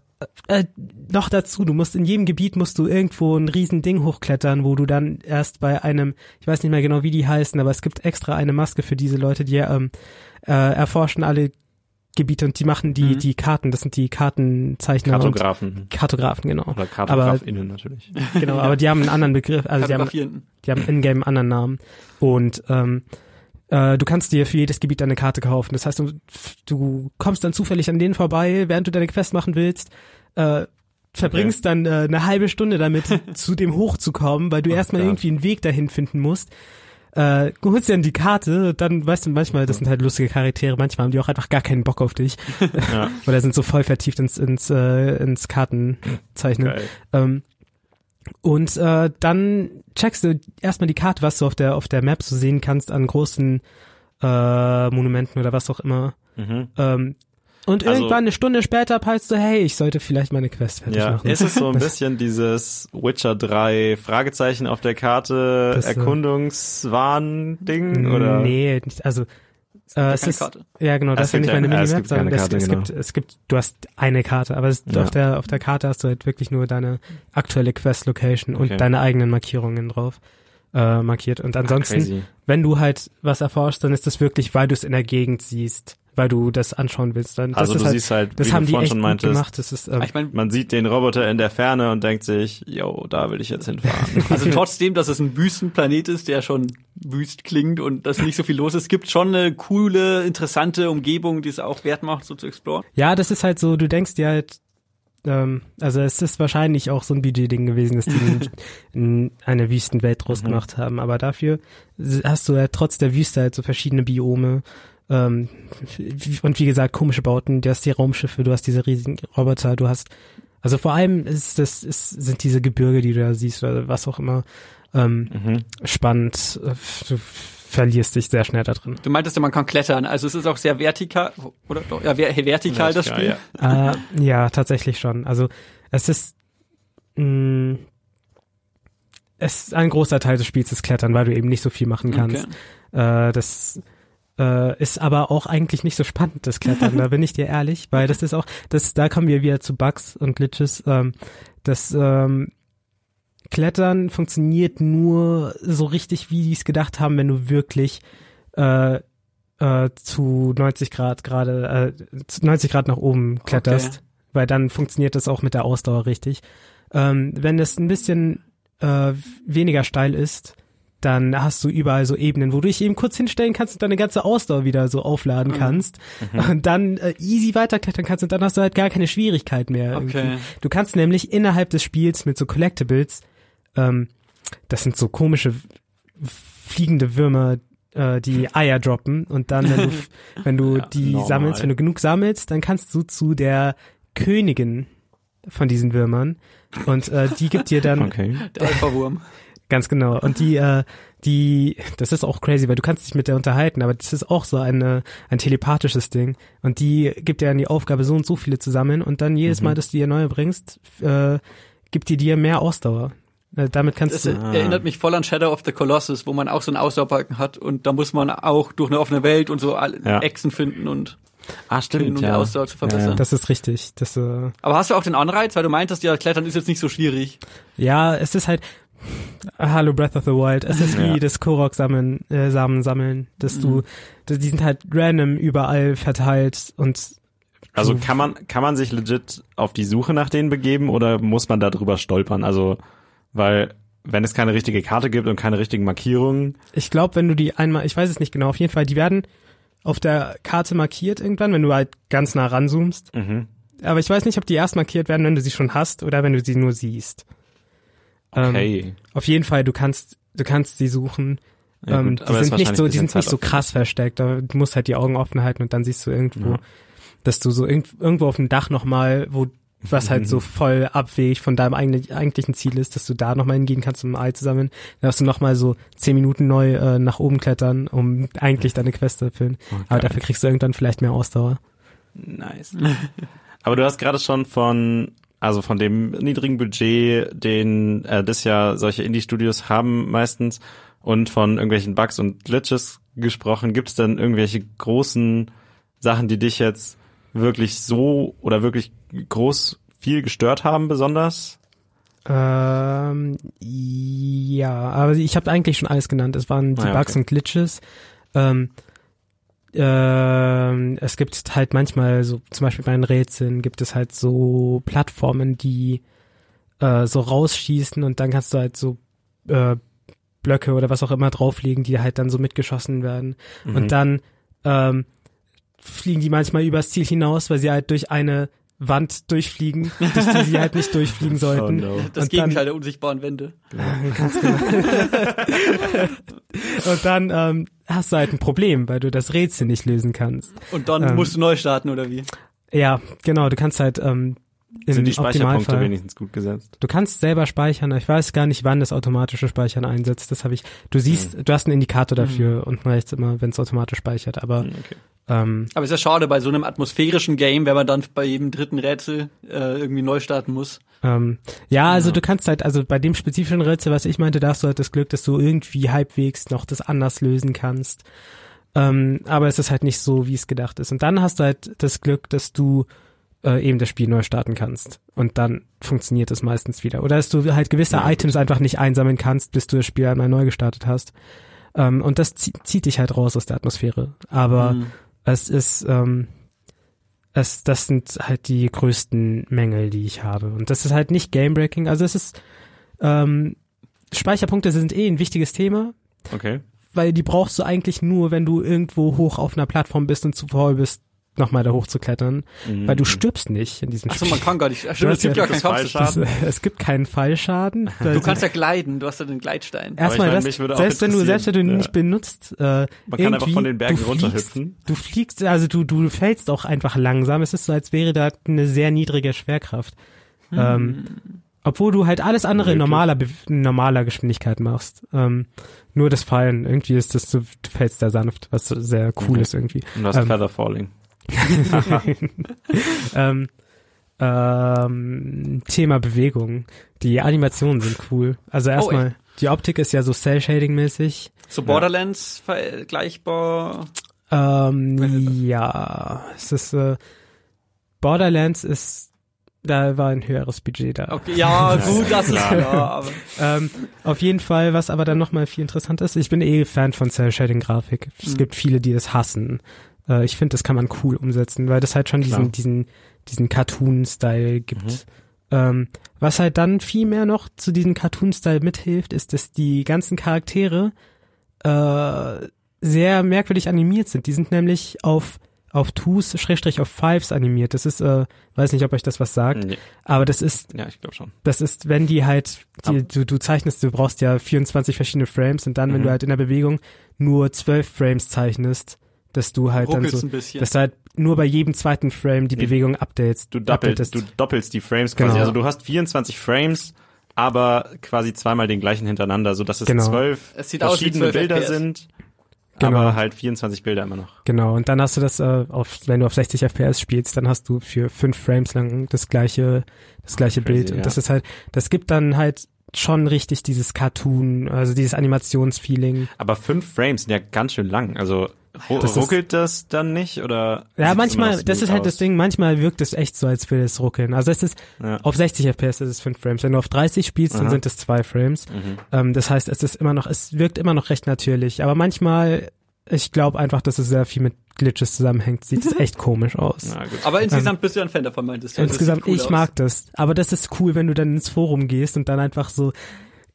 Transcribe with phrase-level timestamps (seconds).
[0.47, 0.65] äh,
[1.12, 4.76] noch dazu, du musst in jedem Gebiet musst du irgendwo ein riesen Ding hochklettern, wo
[4.76, 7.82] du dann erst bei einem, ich weiß nicht mehr genau, wie die heißen, aber es
[7.82, 9.91] gibt extra eine Maske für diese Leute, die ähm,
[10.47, 11.52] äh, erforschen alle
[12.15, 13.19] Gebiete und die machen die Mhm.
[13.19, 15.78] die Karten, das sind die Kartenzeichner Kartografen.
[15.78, 16.65] und Kartografen, genau.
[16.65, 18.12] Oder Kartografinnen natürlich.
[18.39, 21.47] Genau, aber die haben einen anderen Begriff, also die haben die haben in-game einen anderen
[21.47, 21.80] Namen.
[22.19, 23.02] Und ähm,
[23.73, 25.73] äh, du kannst dir für jedes Gebiet eine Karte kaufen.
[25.73, 26.12] Das heißt, du,
[26.67, 29.89] du kommst dann zufällig an denen vorbei, während du deine Quest machen willst,
[30.36, 30.65] äh,
[31.15, 35.09] verbringst dann äh, eine halbe Stunde damit, zu dem hochzukommen, weil du Oh erstmal Gott.
[35.09, 36.51] irgendwie einen Weg dahin finden musst.
[37.15, 40.29] Äh, du holst dir dann die Karte, dann weißt du manchmal, das sind halt lustige
[40.29, 42.38] Charaktere, manchmal haben die auch einfach gar keinen Bock auf dich.
[42.91, 46.73] Ja, Oder sind so voll vertieft ins, ins, äh, ins Kartenzeichnen.
[47.12, 47.43] Ähm,
[48.41, 52.23] und äh, dann checkst du erstmal die Karte, was du auf der auf der Map
[52.23, 53.62] so sehen kannst an großen
[54.21, 56.13] äh, Monumenten oder was auch immer.
[56.36, 56.67] Mhm.
[56.77, 57.15] Ähm,
[57.65, 60.97] und Also- irgendwann eine Stunde später peilst du, hey, ich sollte vielleicht meine Quest fertig
[61.01, 61.29] Ja, machen.
[61.29, 65.86] ist es so ein bisschen dieses Witcher 3 Fragezeichen auf der Karte äh,
[66.83, 68.39] Erkundungswahn-Ding oder?
[68.39, 68.81] Nee,
[69.86, 70.65] nicht, also äh, Ja, es keine ist Karte.
[70.80, 72.34] ja genau, Es das ist ja gibt nicht meine ja- es Minimap, gibt keine sondern
[72.36, 72.78] es, Karte, es genau.
[72.82, 75.04] gibt es gibt du hast eine Karte, aber es, Ja.
[75.04, 77.00] auf der auf der Karte hast du halt wirklich nur deine
[77.32, 78.78] aktuelle Quest Location und Okay.
[78.78, 80.19] deine eigenen Markierungen drauf.
[80.76, 81.39] äh, markiert.
[81.39, 82.24] Und ansonsten, Crazy.
[82.48, 85.43] wenn du halt was erforschst, dann ist das wirklich, weil du es in der Gegend
[85.43, 87.38] siehst, weil du das anschauen willst.
[87.38, 89.00] Dann, das Also ist du halt, siehst halt, das wie haben du die vorhin schon
[89.00, 89.60] meintest, gemacht.
[89.60, 92.63] Das ist, ähm, Ich meine, man sieht den Roboter in der Ferne und denkt sich,
[92.65, 94.24] yo, da will ich jetzt hinfahren.
[94.32, 96.65] also trotzdem, dass es ein Wüstenplanet ist, der schon
[97.12, 101.42] wüst klingt und dass nicht so viel los ist, gibt schon eine coole, interessante Umgebung,
[101.42, 102.84] die es auch wert macht, so zu exploren.
[102.94, 104.60] Ja, das ist halt so, du denkst dir halt,
[105.26, 108.50] ähm, also es ist wahrscheinlich auch so ein Budgetding gewesen, dass die ein,
[108.96, 111.60] ein, eine Wüstenwelt draus gemacht haben, aber dafür
[112.24, 114.63] hast du halt trotz der Wüste halt so verschiedene Biome
[115.10, 115.50] ähm,
[116.42, 119.88] und wie gesagt komische Bauten, du hast die Raumschiffe, du hast diese riesigen Roboter, du
[119.88, 120.10] hast
[120.62, 124.08] also vor allem ist das ist, sind diese Gebirge, die du da siehst oder was
[124.08, 124.44] auch immer
[124.93, 125.63] ähm, mhm.
[125.86, 126.60] spannend.
[127.10, 128.95] Du verlierst dich sehr schnell da drin.
[129.01, 131.34] Du meintest ja, man kann klettern, also es ist auch sehr vertikal,
[131.67, 133.36] oder doch, ja, ver- vertikal das Spiel.
[133.60, 133.91] Ja.
[133.91, 135.25] äh, ja, tatsächlich schon.
[135.25, 135.49] Also
[135.89, 136.36] es ist
[137.15, 137.77] mh,
[139.39, 141.88] es ist ein großer Teil des Spiels ist Klettern, weil du eben nicht so viel
[141.88, 142.47] machen kannst.
[142.91, 143.82] Äh, das
[144.39, 147.88] äh, ist aber auch eigentlich nicht so spannend, das Klettern, da bin ich dir ehrlich,
[147.91, 150.84] weil das ist auch, das, da kommen wir wieder zu Bugs und Glitches.
[150.86, 151.13] Ähm,
[151.63, 152.51] das ähm,
[153.54, 158.02] Klettern funktioniert nur so richtig, wie die es gedacht haben, wenn du wirklich
[158.58, 158.96] äh,
[159.60, 164.04] äh, zu 90 Grad gerade, äh, zu 90 Grad nach oben kletterst, Okay.
[164.34, 166.42] weil dann funktioniert das auch mit der Ausdauer richtig.
[166.92, 168.44] Ähm, wenn es ein bisschen
[168.80, 169.13] äh,
[169.46, 170.56] weniger steil ist,
[171.02, 173.98] dann hast du überall so Ebenen, wo du dich eben kurz hinstellen kannst und deine
[173.98, 175.58] ganze Ausdauer wieder so aufladen Mhm.
[175.58, 175.98] kannst
[176.50, 179.98] und dann äh, easy weiterklettern kannst und dann hast du halt gar keine Schwierigkeit mehr.
[179.98, 180.18] Okay.
[180.18, 180.38] irgendwie.
[180.62, 183.20] Du kannst nämlich innerhalb des Spiels mit so Collectibles,
[183.75, 184.07] ähm,
[184.69, 185.53] das sind so komische
[186.65, 187.57] fliegende Würmer,
[187.93, 189.95] äh, die Eier droppen und dann, wenn du,
[190.43, 191.27] wenn du Ja, die normal.
[191.27, 193.75] sammelst, wenn du genug sammelst, dann kannst du zu der
[194.15, 194.88] Königin
[195.47, 196.38] von diesen Würmern
[196.86, 198.36] und äh, die gibt dir dann Okay.
[198.55, 199.21] Der Alpha-Wurm.
[199.69, 200.19] Ganz genau.
[200.19, 200.83] Und die, äh,
[201.25, 204.29] die, das ist auch crazy, weil du kannst dich mit der unterhalten, aber das ist
[204.29, 206.36] auch so eine, ein telepathisches Ding.
[206.62, 209.36] Und die gibt dir dann die Aufgabe, so und so viele zu sammeln und dann
[209.36, 209.65] jedes Mhm.
[209.65, 211.39] Mal, dass du ihr neue bringst, äh,
[211.91, 213.13] gibt die dir mehr Ausdauer.
[213.56, 214.32] Äh, damit kannst Das du.
[214.39, 214.54] Ah.
[214.54, 217.58] erinnert mich voll an Shadow of the Colossus, wo man auch so einen Ausdauerbalken hat
[217.58, 220.20] und da muss man auch durch eine offene Welt und so Ja.
[220.20, 221.18] Echsen finden und
[221.68, 223.02] Ah, finden, um die Ausdauer zu verbessern.
[223.04, 223.16] Ja, ja.
[223.16, 223.94] Das ist richtig.
[223.96, 226.70] Das, äh, Aber hast du auch den Anreiz, weil du meintest, ja, Klettern ist jetzt
[226.70, 227.38] nicht so schwierig.
[227.78, 228.62] ja, es ist halt.
[229.60, 230.63] Hallo Breath of the Wild.
[230.63, 231.18] Es ist wie Ja.
[231.18, 233.84] das Korok sammeln, äh, Samen sammeln, dass du, Mhm.
[234.26, 236.98] dass die sind halt random überall verteilt und
[237.74, 241.50] Also kann man, kann man sich legit auf die Suche nach denen begeben oder muss
[241.50, 242.46] man da drüber stolpern?
[242.46, 242.78] Also,
[243.34, 247.36] weil, wenn es keine richtige Karte gibt und keine richtigen Markierungen, Ich glaube, wenn du
[247.36, 249.24] die einmal, ich weiß es nicht genau, auf jeden Fall, die werden
[249.84, 253.13] auf der Karte markiert irgendwann, wenn du halt ganz nah ranzoomst.
[253.15, 253.48] mhm.
[253.82, 256.24] Aber ich weiß nicht, ob die erst markiert werden, wenn du sie schon hast oder
[256.24, 257.26] wenn du sie nur siehst.
[258.34, 258.96] Ähm, okay.
[259.13, 261.39] auf jeden Fall, du kannst, du kannst sie suchen.
[261.86, 264.22] Ja, ähm, die sind nicht wahrscheinlich so, die sind nicht so krass versteckt.
[264.22, 266.60] aber Du musst halt die Augen offen halten und dann siehst du irgendwo, Ja.
[267.26, 269.48] dass du so irgend, irgendwo auf dem Dach nochmal, wo
[269.89, 273.58] was halt so voll abwegig von deinem eigentlich, eigentlichen Ziel ist, dass du da nochmal
[273.58, 274.69] hingehen kannst, um ein Ei zu sammeln.
[275.02, 278.91] Dann darfst du nochmal so zehn Minuten neu äh, nach oben klettern, um eigentlich deine
[278.91, 279.58] Quest zu erfüllen.
[279.89, 281.60] Aber dafür kriegst du irgendwann vielleicht mehr Ausdauer.
[282.13, 282.76] Nice.
[283.63, 288.76] Aber du hast gerade schon von, also von dem niedrigen Budget, den äh, das ja
[288.78, 290.60] solche Indie-Studios haben meistens
[291.02, 293.74] und von irgendwelchen Bugs und Glitches gesprochen.
[293.74, 295.52] Gibt es denn irgendwelche großen
[296.00, 296.98] Sachen, die dich jetzt
[297.34, 298.91] wirklich so oder wirklich
[299.30, 301.60] groß viel gestört haben besonders?
[302.26, 306.36] Ähm, ja, aber ich habe eigentlich schon alles genannt.
[306.36, 307.19] Es waren die Ah ja, Bugs okay.
[307.19, 307.82] und Glitches.
[308.34, 308.69] Ähm,
[309.74, 314.82] ähm, es gibt halt manchmal so, zum Beispiel bei den Rätseln gibt es halt so
[314.86, 316.04] Plattformen, die
[316.80, 318.98] äh, so rausschießen und dann kannst du halt so
[319.48, 319.76] äh,
[320.43, 323.36] Blöcke oder was auch immer drauflegen, die halt dann so mitgeschossen werden.
[323.65, 323.76] Mhm.
[323.76, 324.22] Und dann
[324.63, 325.06] ähm,
[325.84, 330.43] fliegen die manchmal übers Ziel hinaus, weil sie halt durch eine Wand durchfliegen, durch die
[330.43, 331.84] sie halt nicht durchfliegen sollten.
[331.84, 332.02] Oh no.
[332.13, 333.54] Das Und Gegenteil dann- der unsichtbaren Wände.
[334.17, 334.58] Ganz genau.
[336.91, 340.54] und dann ähm, hast du halt ein Problem, weil du das Rätsel nicht lösen kannst.
[340.72, 341.15] Und dann Ähm.
[341.15, 342.24] musst du neu starten, oder wie?
[342.72, 344.36] Ja, genau, du kannst halt ähm,
[344.86, 346.77] im Sind die Speicherpunkte wenigstens gut gesetzt?
[346.79, 347.91] du kannst selber speichern.
[347.95, 350.31] Ich weiß gar nicht, wann das automatische Speichern einsetzt.
[350.31, 350.63] Das habe ich.
[350.89, 354.41] Du siehst, du hast einen Indikator dafür unten rechts immer, wenn es automatisch speichert.
[354.43, 354.95] Aber Hm, Okay.
[355.29, 358.51] ähm, Aber ist ja schade bei so einem atmosphärischen Game, wenn man dann bei jedem
[358.51, 360.79] dritten Rätsel äh, irgendwie neu starten muss.
[361.01, 361.38] Ähm,
[361.69, 364.63] ja, also du kannst halt, also bei dem spezifischen Rätsel, was ich meinte, da hast
[364.63, 368.03] du halt das Glück, dass du irgendwie halbwegs noch das anders lösen kannst.
[368.75, 370.91] Ähm, aber es ist halt nicht so, wie es gedacht ist.
[370.91, 372.86] Und dann hast du halt das Glück, dass du
[373.45, 374.99] äh, eben das Spiel neu starten kannst.
[375.15, 377.03] Und dann funktioniert es meistens wieder.
[377.03, 380.06] Oder dass du halt gewisse Ja, Items einfach nicht einsammeln kannst, bis du das Spiel
[380.08, 381.13] einmal neu gestartet hast.
[381.75, 384.13] Ähm, und das zie- zieht dich halt raus aus der Atmosphäre.
[384.29, 384.86] Aber Mhm.
[385.25, 386.27] es ist, ähm,
[387.34, 390.47] es, das sind halt die größten Mängel, die ich habe.
[390.47, 391.88] Und das ist halt nicht Gamebreaking.
[391.88, 392.41] Also es ist,
[393.01, 393.56] ähm,
[394.13, 395.93] Speicherpunkte sind eh ein wichtiges Thema,
[396.32, 396.60] Okay.
[396.93, 400.36] weil die brauchst du eigentlich nur, wenn du irgendwo hoch auf einer Plattform bist und
[400.36, 401.01] zu faul bist,
[401.36, 402.88] nochmal da hochzuklettern, Mhm.
[402.88, 404.38] weil du stirbst nicht in diesem Achso, Spiel.
[404.38, 404.82] man kann gar nicht.
[404.96, 406.24] Stimmt, es gibt ja ja keinen Kampfsystem.
[406.24, 407.89] Das, es gibt keinen Fallschaden.
[408.02, 409.96] Du kannst ja gleiten, du hast ja den Gleitstein.
[409.98, 410.60] Erstmal das, selbst
[411.02, 413.78] wenn du, selbst wenn du ihn interessieren, nicht benutzt, äh, Man kann einfach von den
[413.78, 414.76] Bergen du fliegst, runterhüpfen.
[414.86, 417.41] Du fliegst, also du, du fällst auch einfach langsam.
[417.41, 419.96] Es ist so, als wäre da eine sehr niedrige Schwerkraft.
[420.52, 421.06] Ähm,
[421.63, 423.17] obwohl du halt alles andere in normaler,
[423.48, 425.08] in normaler Geschwindigkeit machst.
[425.13, 425.46] Ähm,
[425.93, 429.41] nur das Fallen, irgendwie ist das so, du fällst da sanft, was sehr cool Mhm.
[429.41, 429.82] ist irgendwie.
[429.96, 430.89] Und du hast Ähm, Feather Falling.
[433.15, 433.47] ähm,
[434.19, 436.65] ähm, Thema Bewegung.
[437.01, 438.38] Die Animationen sind cool.
[438.49, 441.31] Also erstmal, die Optik ist ja so Cell-Shading-mäßig.
[441.49, 443.86] So Borderlands vergleichbar.
[444.31, 444.97] Ähm,
[445.45, 446.95] ja, es ist, äh,
[448.01, 449.12] Borderlands ist,
[449.63, 451.12] da war ein höheres Budget da.
[451.12, 453.05] Okay, ja, Ja, gut, das ist klar.
[453.39, 453.69] Ähm,
[454.03, 457.09] auf jeden Fall, was aber dann nochmal viel interessant ist, ich bin eh Fan von
[457.09, 458.09] Cell-Shading-Grafik.
[458.21, 458.38] Es Mhm.
[458.38, 459.62] gibt viele, die das hassen.
[460.08, 462.39] Äh, ich finde, das kann man cool umsetzen, weil das halt schon Klar.
[462.39, 462.86] diesen, diesen,
[463.28, 464.84] diesen Cartoon-Style gibt.
[464.86, 464.98] Mhm.
[465.52, 465.88] Ähm,
[466.20, 470.92] was halt dann viel mehr noch zu diesem Cartoon-Style mithilft, ist, dass die ganzen Charaktere
[471.63, 472.48] äh,
[472.82, 474.28] sehr merkwürdig animiert sind.
[474.28, 475.39] Die sind nämlich auf
[475.72, 477.74] auf Twos, Schrägstrich auf Fives animiert.
[477.74, 479.80] Das ist, äh, weiß nicht, ob euch das was sagt, Nee.
[480.04, 481.32] aber das ist Ja, ich glaube schon.
[481.44, 485.66] das ist, wenn die halt, die, du, du zeichnest, du brauchst ja 24 verschiedene Frames
[485.66, 486.04] und dann, wenn Mhm.
[486.04, 486.80] du halt in der Bewegung
[487.18, 489.00] nur 12 Frames zeichnest,
[489.34, 492.65] dass du halt dann so, dass du halt nur bei jedem zweiten Frame die Nee.
[492.65, 493.50] Bewegung updates.
[493.50, 494.15] Du doppelst, updatest.
[494.15, 495.30] du doppelst die Frames quasi.
[495.34, 495.39] Genau.
[495.41, 496.93] Also du hast 24 Frames,
[497.36, 500.06] aber quasi zweimal den gleichen hintereinander, so dass es Genau.
[500.06, 501.67] zwölf Es sieht aus wie verschiedene 12 Bilder FPS.
[501.67, 502.08] sind,
[502.80, 502.98] Genau.
[503.00, 504.43] aber halt 24 Bilder immer noch.
[504.46, 507.48] Genau, und dann hast du das äh, auf, wenn du auf 60 FPS spielst, dann
[507.48, 509.84] hast du für fünf Frames lang das gleiche,
[510.24, 510.91] das gleiche Crazy, Bild.
[510.91, 511.04] Und ja.
[511.04, 516.28] das ist halt, das gibt dann halt schon richtig dieses Cartoon, also dieses Animationsfeeling.
[516.38, 518.17] Aber fünf Frames sind ja ganz schön lang.
[518.17, 518.50] Also
[518.89, 520.86] ru Das ist- ruckelt das dann nicht oder?
[520.97, 522.05] Ja, manchmal, das ist halt aus?
[522.07, 524.33] das Ding, manchmal wirkt es echt so, als würde es ruckeln.
[524.33, 525.17] Also es ist, Ja.
[525.17, 526.63] auf 60 FPS ist es 5 Frames.
[526.63, 527.69] Wenn du auf 30 spielst, dann Aha.
[527.71, 528.65] sind es 2 Frames.
[528.69, 528.97] Mhm.
[529.12, 531.83] Ähm, das heißt, es ist immer noch, es wirkt immer noch recht natürlich.
[531.83, 532.71] Aber manchmal,
[533.09, 536.93] ich glaube einfach, dass es sehr viel mit Glitches zusammenhängt, sieht es echt komisch aus.
[536.95, 538.81] Na aber insgesamt bist du ein Fan davon, meintest du.
[538.81, 539.49] Insgesamt, cool ich aus.
[539.51, 540.05] mag das.
[540.13, 542.91] Aber das ist cool, wenn du dann ins Forum gehst und dann einfach so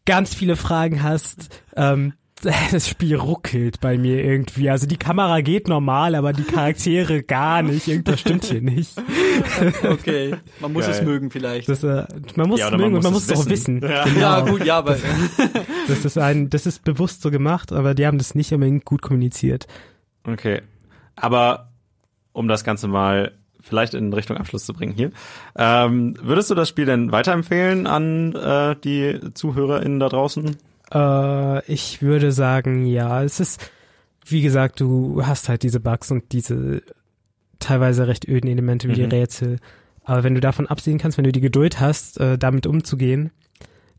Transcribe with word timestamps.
ganz 0.07 0.33
viele 0.35 0.55
Fragen 0.55 1.03
hast. 1.03 1.49
Ähm, 1.77 2.13
das 2.73 2.89
Spiel 2.89 3.17
ruckelt 3.17 3.81
bei 3.81 3.99
mir 3.99 4.23
irgendwie. 4.23 4.71
Also 4.71 4.87
die 4.87 4.97
Kamera 4.97 5.41
geht 5.41 5.69
normal, 5.69 6.15
aber 6.15 6.33
die 6.33 6.43
Charaktere 6.45 7.23
gar 7.23 7.63
nicht. 7.63 7.89
Irgendwas 7.89 8.21
stimmt 8.21 8.45
hier 8.45 8.61
nicht. 8.63 8.93
Okay, 9.85 10.35
man 10.61 10.73
muss 10.73 10.87
Geil. 10.87 10.95
es 10.95 11.03
mögen 11.03 11.31
vielleicht. 11.31 11.69
Das, 11.69 11.83
äh, 11.85 12.05
man 12.37 12.49
muss 12.49 12.61
Ja, 12.61 12.67
es 12.67 12.73
man 12.73 12.81
mögen 12.81 12.97
und 12.97 13.03
man 13.05 13.13
muss 13.13 13.27
muss 13.29 13.31
es 13.37 13.41
es 13.41 13.47
auch 13.47 13.51
wissen. 13.51 13.81
wissen. 13.83 13.91
Ja. 13.93 14.05
Genau. 14.05 14.21
Ja, 14.21 14.41
gut, 14.41 14.65
ja, 14.65 14.79
aber 14.79 14.97
Das 15.89 16.05
ist 16.05 16.19
ein, 16.19 16.51
das 16.51 16.67
ist 16.67 16.85
bewusst 16.85 17.23
so 17.23 17.31
gemacht, 17.31 17.73
aber 17.73 17.95
die 17.95 18.07
haben 18.07 18.19
das 18.19 18.35
nicht 18.35 18.53
unbedingt 18.53 18.85
gut 18.85 19.03
kommuniziert. 19.03 19.67
Okay. 20.27 20.63
Aber 21.17 21.71
um 22.33 22.49
das 22.49 22.65
Ganze 22.65 22.89
mal 22.89 23.33
vielleicht 23.61 23.95
in 23.95 24.13
Richtung 24.13 24.37
Abschluss 24.37 24.65
zu 24.65 24.73
bringen 24.73 24.93
hier, 24.95 25.11
ähm, 25.57 26.15
würdest 26.23 26.51
du 26.51 26.55
das 26.55 26.69
Spiel 26.69 26.87
denn 26.87 27.13
weiterempfehlen 27.13 27.87
an 27.87 28.35
äh, 28.35 28.77
die 28.83 29.19
ZuhörerInnen 29.35 30.01
da 30.01 30.09
draußen? 30.09 30.57
Äh, 30.93 31.65
ich 31.73 32.03
würde 32.03 32.33
sagen, 32.33 32.87
ja, 32.87 33.23
es 33.23 33.41
ist, 33.41 33.71
wie 34.27 34.43
gesagt, 34.43 34.81
du 34.81 35.27
hast 35.27 35.49
halt 35.49 35.63
diese 35.63 35.81
Bugs 35.81 36.11
und 36.11 36.33
diese 36.33 36.83
teilweise 37.59 38.07
recht 38.07 38.27
öden 38.29 38.49
Elemente 38.51 38.89
wie 38.89 38.95
die 38.95 39.03
Mhm. 39.05 39.11
Rätsel. 39.11 39.57
Aber 40.05 40.23
wenn 40.25 40.35
du 40.35 40.41
davon 40.41 40.67
absehen 40.67 40.99
kannst, 40.99 41.19
wenn 41.19 41.25
du 41.25 41.33
die 41.33 41.41
Geduld 41.41 41.81
hast, 41.81 42.19
äh, 42.21 42.39
damit 42.39 42.67
umzugehen, 42.67 43.31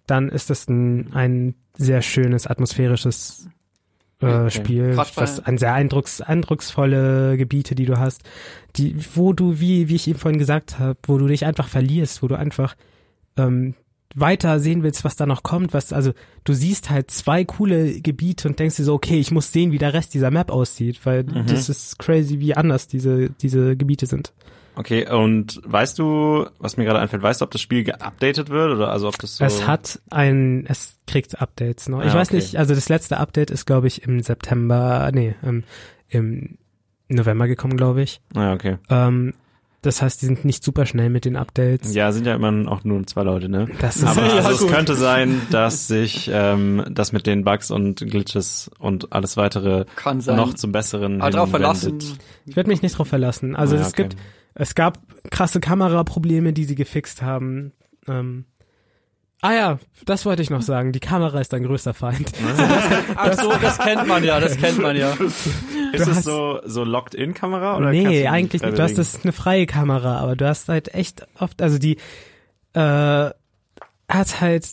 dann 0.08 0.30
ist 0.30 0.50
das 0.50 0.68
ein, 0.68 1.14
ein 1.14 1.56
sehr 1.78 2.02
schönes, 2.02 2.48
atmosphärisches 2.48 3.48
äh, 4.22 4.26
Okay. 4.26 4.50
Spiel, 4.50 4.98
was 4.98 5.40
ein 5.40 5.58
sehr 5.58 5.74
eindrucks, 5.74 6.20
eindrucksvolle 6.20 7.38
Gebiete, 7.38 7.74
die 7.76 7.86
du 7.86 8.00
hast, 8.00 8.24
die, 8.76 8.96
wo 9.16 9.32
du, 9.34 9.60
wie, 9.62 9.88
wie 9.88 9.96
ich 9.96 10.08
eben 10.10 10.20
vorhin 10.20 10.40
gesagt 10.40 10.78
habe, 10.80 10.98
wo 11.04 11.18
du 11.18 11.28
dich 11.28 11.46
einfach 11.46 11.68
verlierst, 11.70 12.22
wo 12.22 12.28
du 12.28 12.36
einfach 12.36 12.76
ähm, 13.38 13.76
weiter 14.16 14.60
sehen 14.60 14.82
willst, 14.84 15.04
was 15.04 15.16
da 15.16 15.26
noch 15.26 15.44
kommt, 15.44 15.74
was, 15.74 15.94
also 15.94 16.14
du 16.44 16.54
siehst 16.54 16.90
halt 16.90 17.12
zwei 17.12 17.46
coole 17.46 18.02
Gebiete 18.02 18.48
und 18.48 18.58
denkst 18.60 18.78
dir 18.78 18.84
so, 18.84 18.94
okay, 18.96 19.20
ich 19.20 19.32
muss 19.32 19.52
sehen, 19.52 19.72
wie 19.72 19.78
der 19.78 19.94
Rest 19.94 20.14
dieser 20.14 20.32
Map 20.32 20.50
aussieht, 20.52 21.06
weil 21.06 21.24
Mhm. 21.24 21.46
das 21.48 21.70
ist 21.70 22.00
crazy, 22.00 22.40
wie 22.40 22.56
anders 22.56 22.88
diese, 22.88 23.30
diese 23.30 23.76
Gebiete 23.78 24.06
sind. 24.08 24.34
Okay, 24.76 25.10
und 25.12 25.60
weißt 25.66 26.00
du, 26.00 26.48
was 26.60 26.78
mir 26.78 26.86
gerade 26.86 27.00
einfällt, 27.00 27.22
weißt 27.22 27.42
du, 27.42 27.46
ob 27.46 27.52
das 27.52 27.60
Spiel 27.60 27.84
geupdatet 27.84 28.50
wird 28.50 28.72
oder 28.78 28.90
also 28.92 29.10
ob 29.10 29.18
das 29.20 29.36
so 29.36 29.44
Es 29.44 29.68
hat 29.68 30.00
ein, 30.10 30.66
es 30.68 30.98
kriegt 31.06 31.42
Updates 31.42 31.90
noch. 31.90 32.02
Ich 32.02 32.12
Ah, 32.12 32.16
weiß 32.16 32.30
okay. 32.30 32.38
nicht, 32.38 32.56
also 32.56 32.74
das 32.74 32.88
letzte 32.88 33.18
Update 33.18 33.52
ist, 33.52 33.66
glaube 33.66 33.88
ich, 33.88 34.04
im 34.04 34.22
September, 34.22 35.12
nee, 35.14 35.36
ähm, 35.44 35.64
im 36.08 36.58
November 37.10 37.48
gekommen, 37.48 37.76
glaube 37.76 38.02
ich. 38.04 38.22
Ah, 38.36 38.54
okay. 38.54 38.78
Ähm, 38.90 39.34
das 39.82 40.02
heißt, 40.02 40.22
die 40.22 40.26
sind 40.26 40.44
nicht 40.44 40.64
super 40.64 40.86
schnell 40.86 41.10
mit 41.10 41.24
den 41.26 41.36
Updates. 41.38 41.94
Ja, 41.96 42.12
sind 42.12 42.28
ja 42.28 42.36
immer 42.36 42.70
auch 42.70 42.84
nur 42.84 43.06
zwei 43.08 43.24
Leute, 43.24 43.48
ne? 43.48 43.68
Das 43.80 43.98
ist 43.98 44.04
Aber 44.06 44.26
Ja, 44.28 44.44
also 44.44 44.66
es 44.66 44.72
könnte 44.72 44.96
sein, 44.96 45.42
dass 45.52 45.88
sich 45.88 46.30
ähm, 46.34 46.84
das 46.92 47.12
mit 47.14 47.26
den 47.26 47.46
Bugs 47.46 47.72
und 47.72 48.00
Glitches 48.02 48.70
und 48.80 49.14
alles 49.14 49.38
weitere 49.38 49.86
kann 49.96 50.20
sein. 50.20 50.36
noch 50.36 50.54
zum 50.54 50.72
Besseren 50.74 51.22
Aber 51.22 51.32
drauf 51.32 51.50
verlassen. 51.50 51.98
ich 52.46 52.56
werde 52.56 52.70
mich 52.70 52.82
nicht 52.82 52.98
drauf 52.98 53.08
verlassen. 53.08 53.56
Also 53.56 53.76
Ja, 53.76 53.82
es 53.82 53.90
okay. 53.90 54.04
gibt, 54.04 54.18
es 54.56 54.76
gab 54.76 55.00
krasse 55.32 55.60
Kameraprobleme, 55.62 56.52
die 56.52 56.66
sie 56.66 56.76
gefixt 56.76 57.22
haben. 57.22 57.72
Ähm, 58.08 58.46
ah 59.42 59.54
ja, 59.54 59.80
das 60.06 60.26
wollte 60.26 60.42
ich 60.42 60.50
noch 60.50 60.62
sagen. 60.62 60.92
Die 60.92 61.00
Kamera 61.00 61.40
ist 61.40 61.54
dein 61.54 61.64
größter 61.64 61.94
Feind. 61.94 62.32
Ach 63.16 63.34
so, 63.34 63.54
das 63.62 63.78
kennt 63.78 64.08
man 64.08 64.24
ja, 64.26 64.40
das 64.42 64.58
kennt 64.58 64.82
man 64.82 64.98
ja. 64.98 65.14
Ist 65.94 66.08
es 66.08 66.24
so 66.24 66.60
so 66.66 66.84
Locked-in-Kamera 66.84 67.78
oder 67.78 67.92
nee, 67.92 68.28
eigentlich 68.28 68.62
nicht. 68.62 68.78
Du 68.78 68.82
hast 68.84 68.98
das 68.98 69.22
eine 69.24 69.32
freie 69.32 69.66
Kamera, 69.66 70.18
aber 70.20 70.36
du 70.36 70.48
hast 70.48 70.70
halt 70.70 70.94
echt 70.94 71.26
oft, 71.40 71.62
also 71.62 71.78
die 71.78 71.98
äh, 72.74 73.30
hat 74.10 74.42
halt 74.42 74.68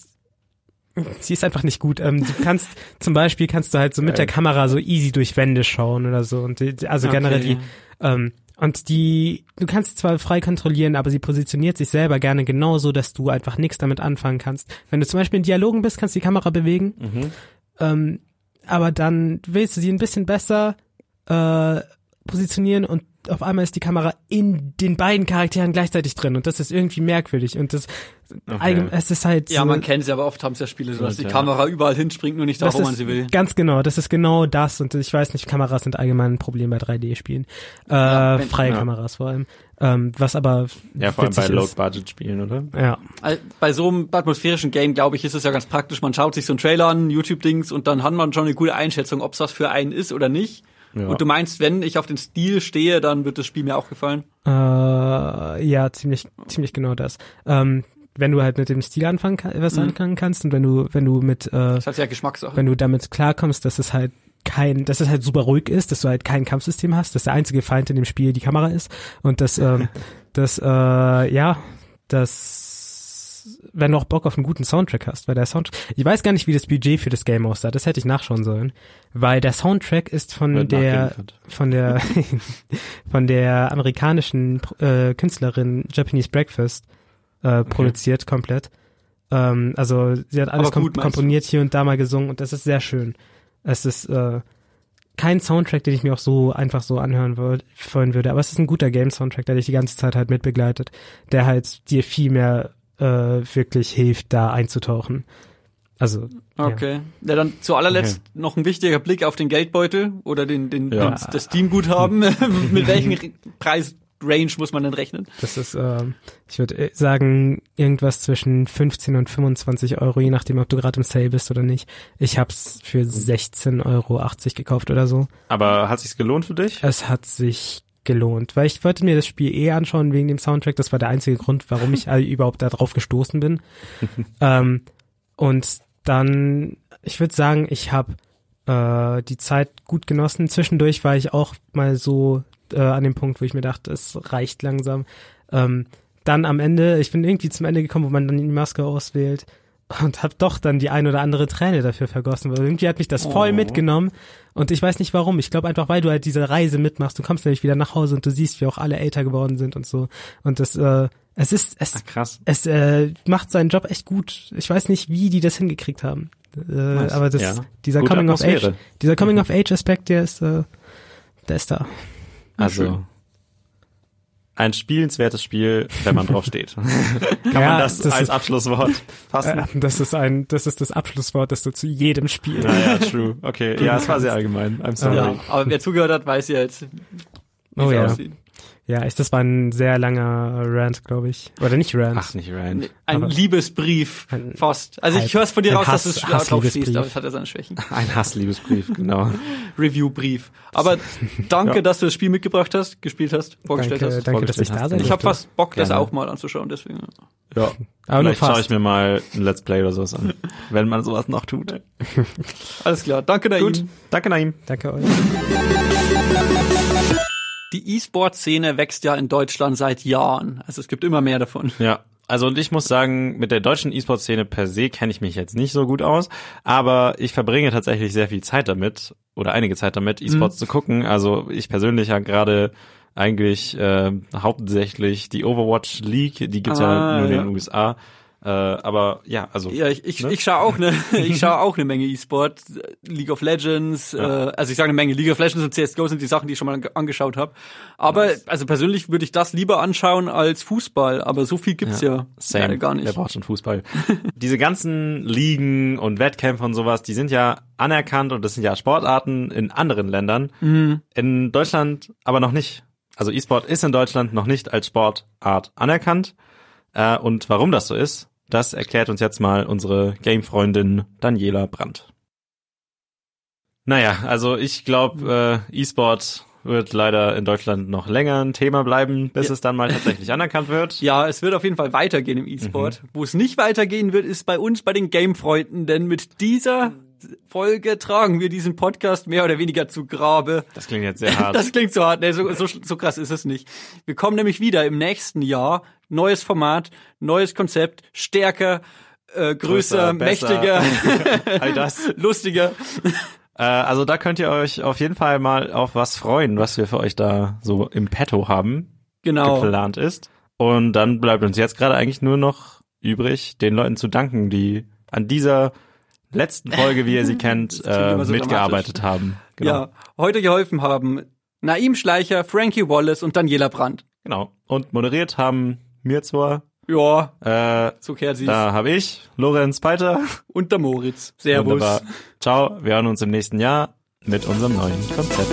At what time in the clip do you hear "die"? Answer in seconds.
6.60-6.74, 7.40-7.58, 8.88-9.44, 16.20-16.24, 23.74-23.80, 31.16-31.22, 68.32-68.40, 99.66-99.72, 139.22-139.36, 148.38-148.44, 150.78-150.90, 165.30-165.40, 217.76-217.96, 235.28-235.44, 236.50-236.62, 246.22-246.28, 246.46-246.52, 257.02-257.14, 314.50-314.86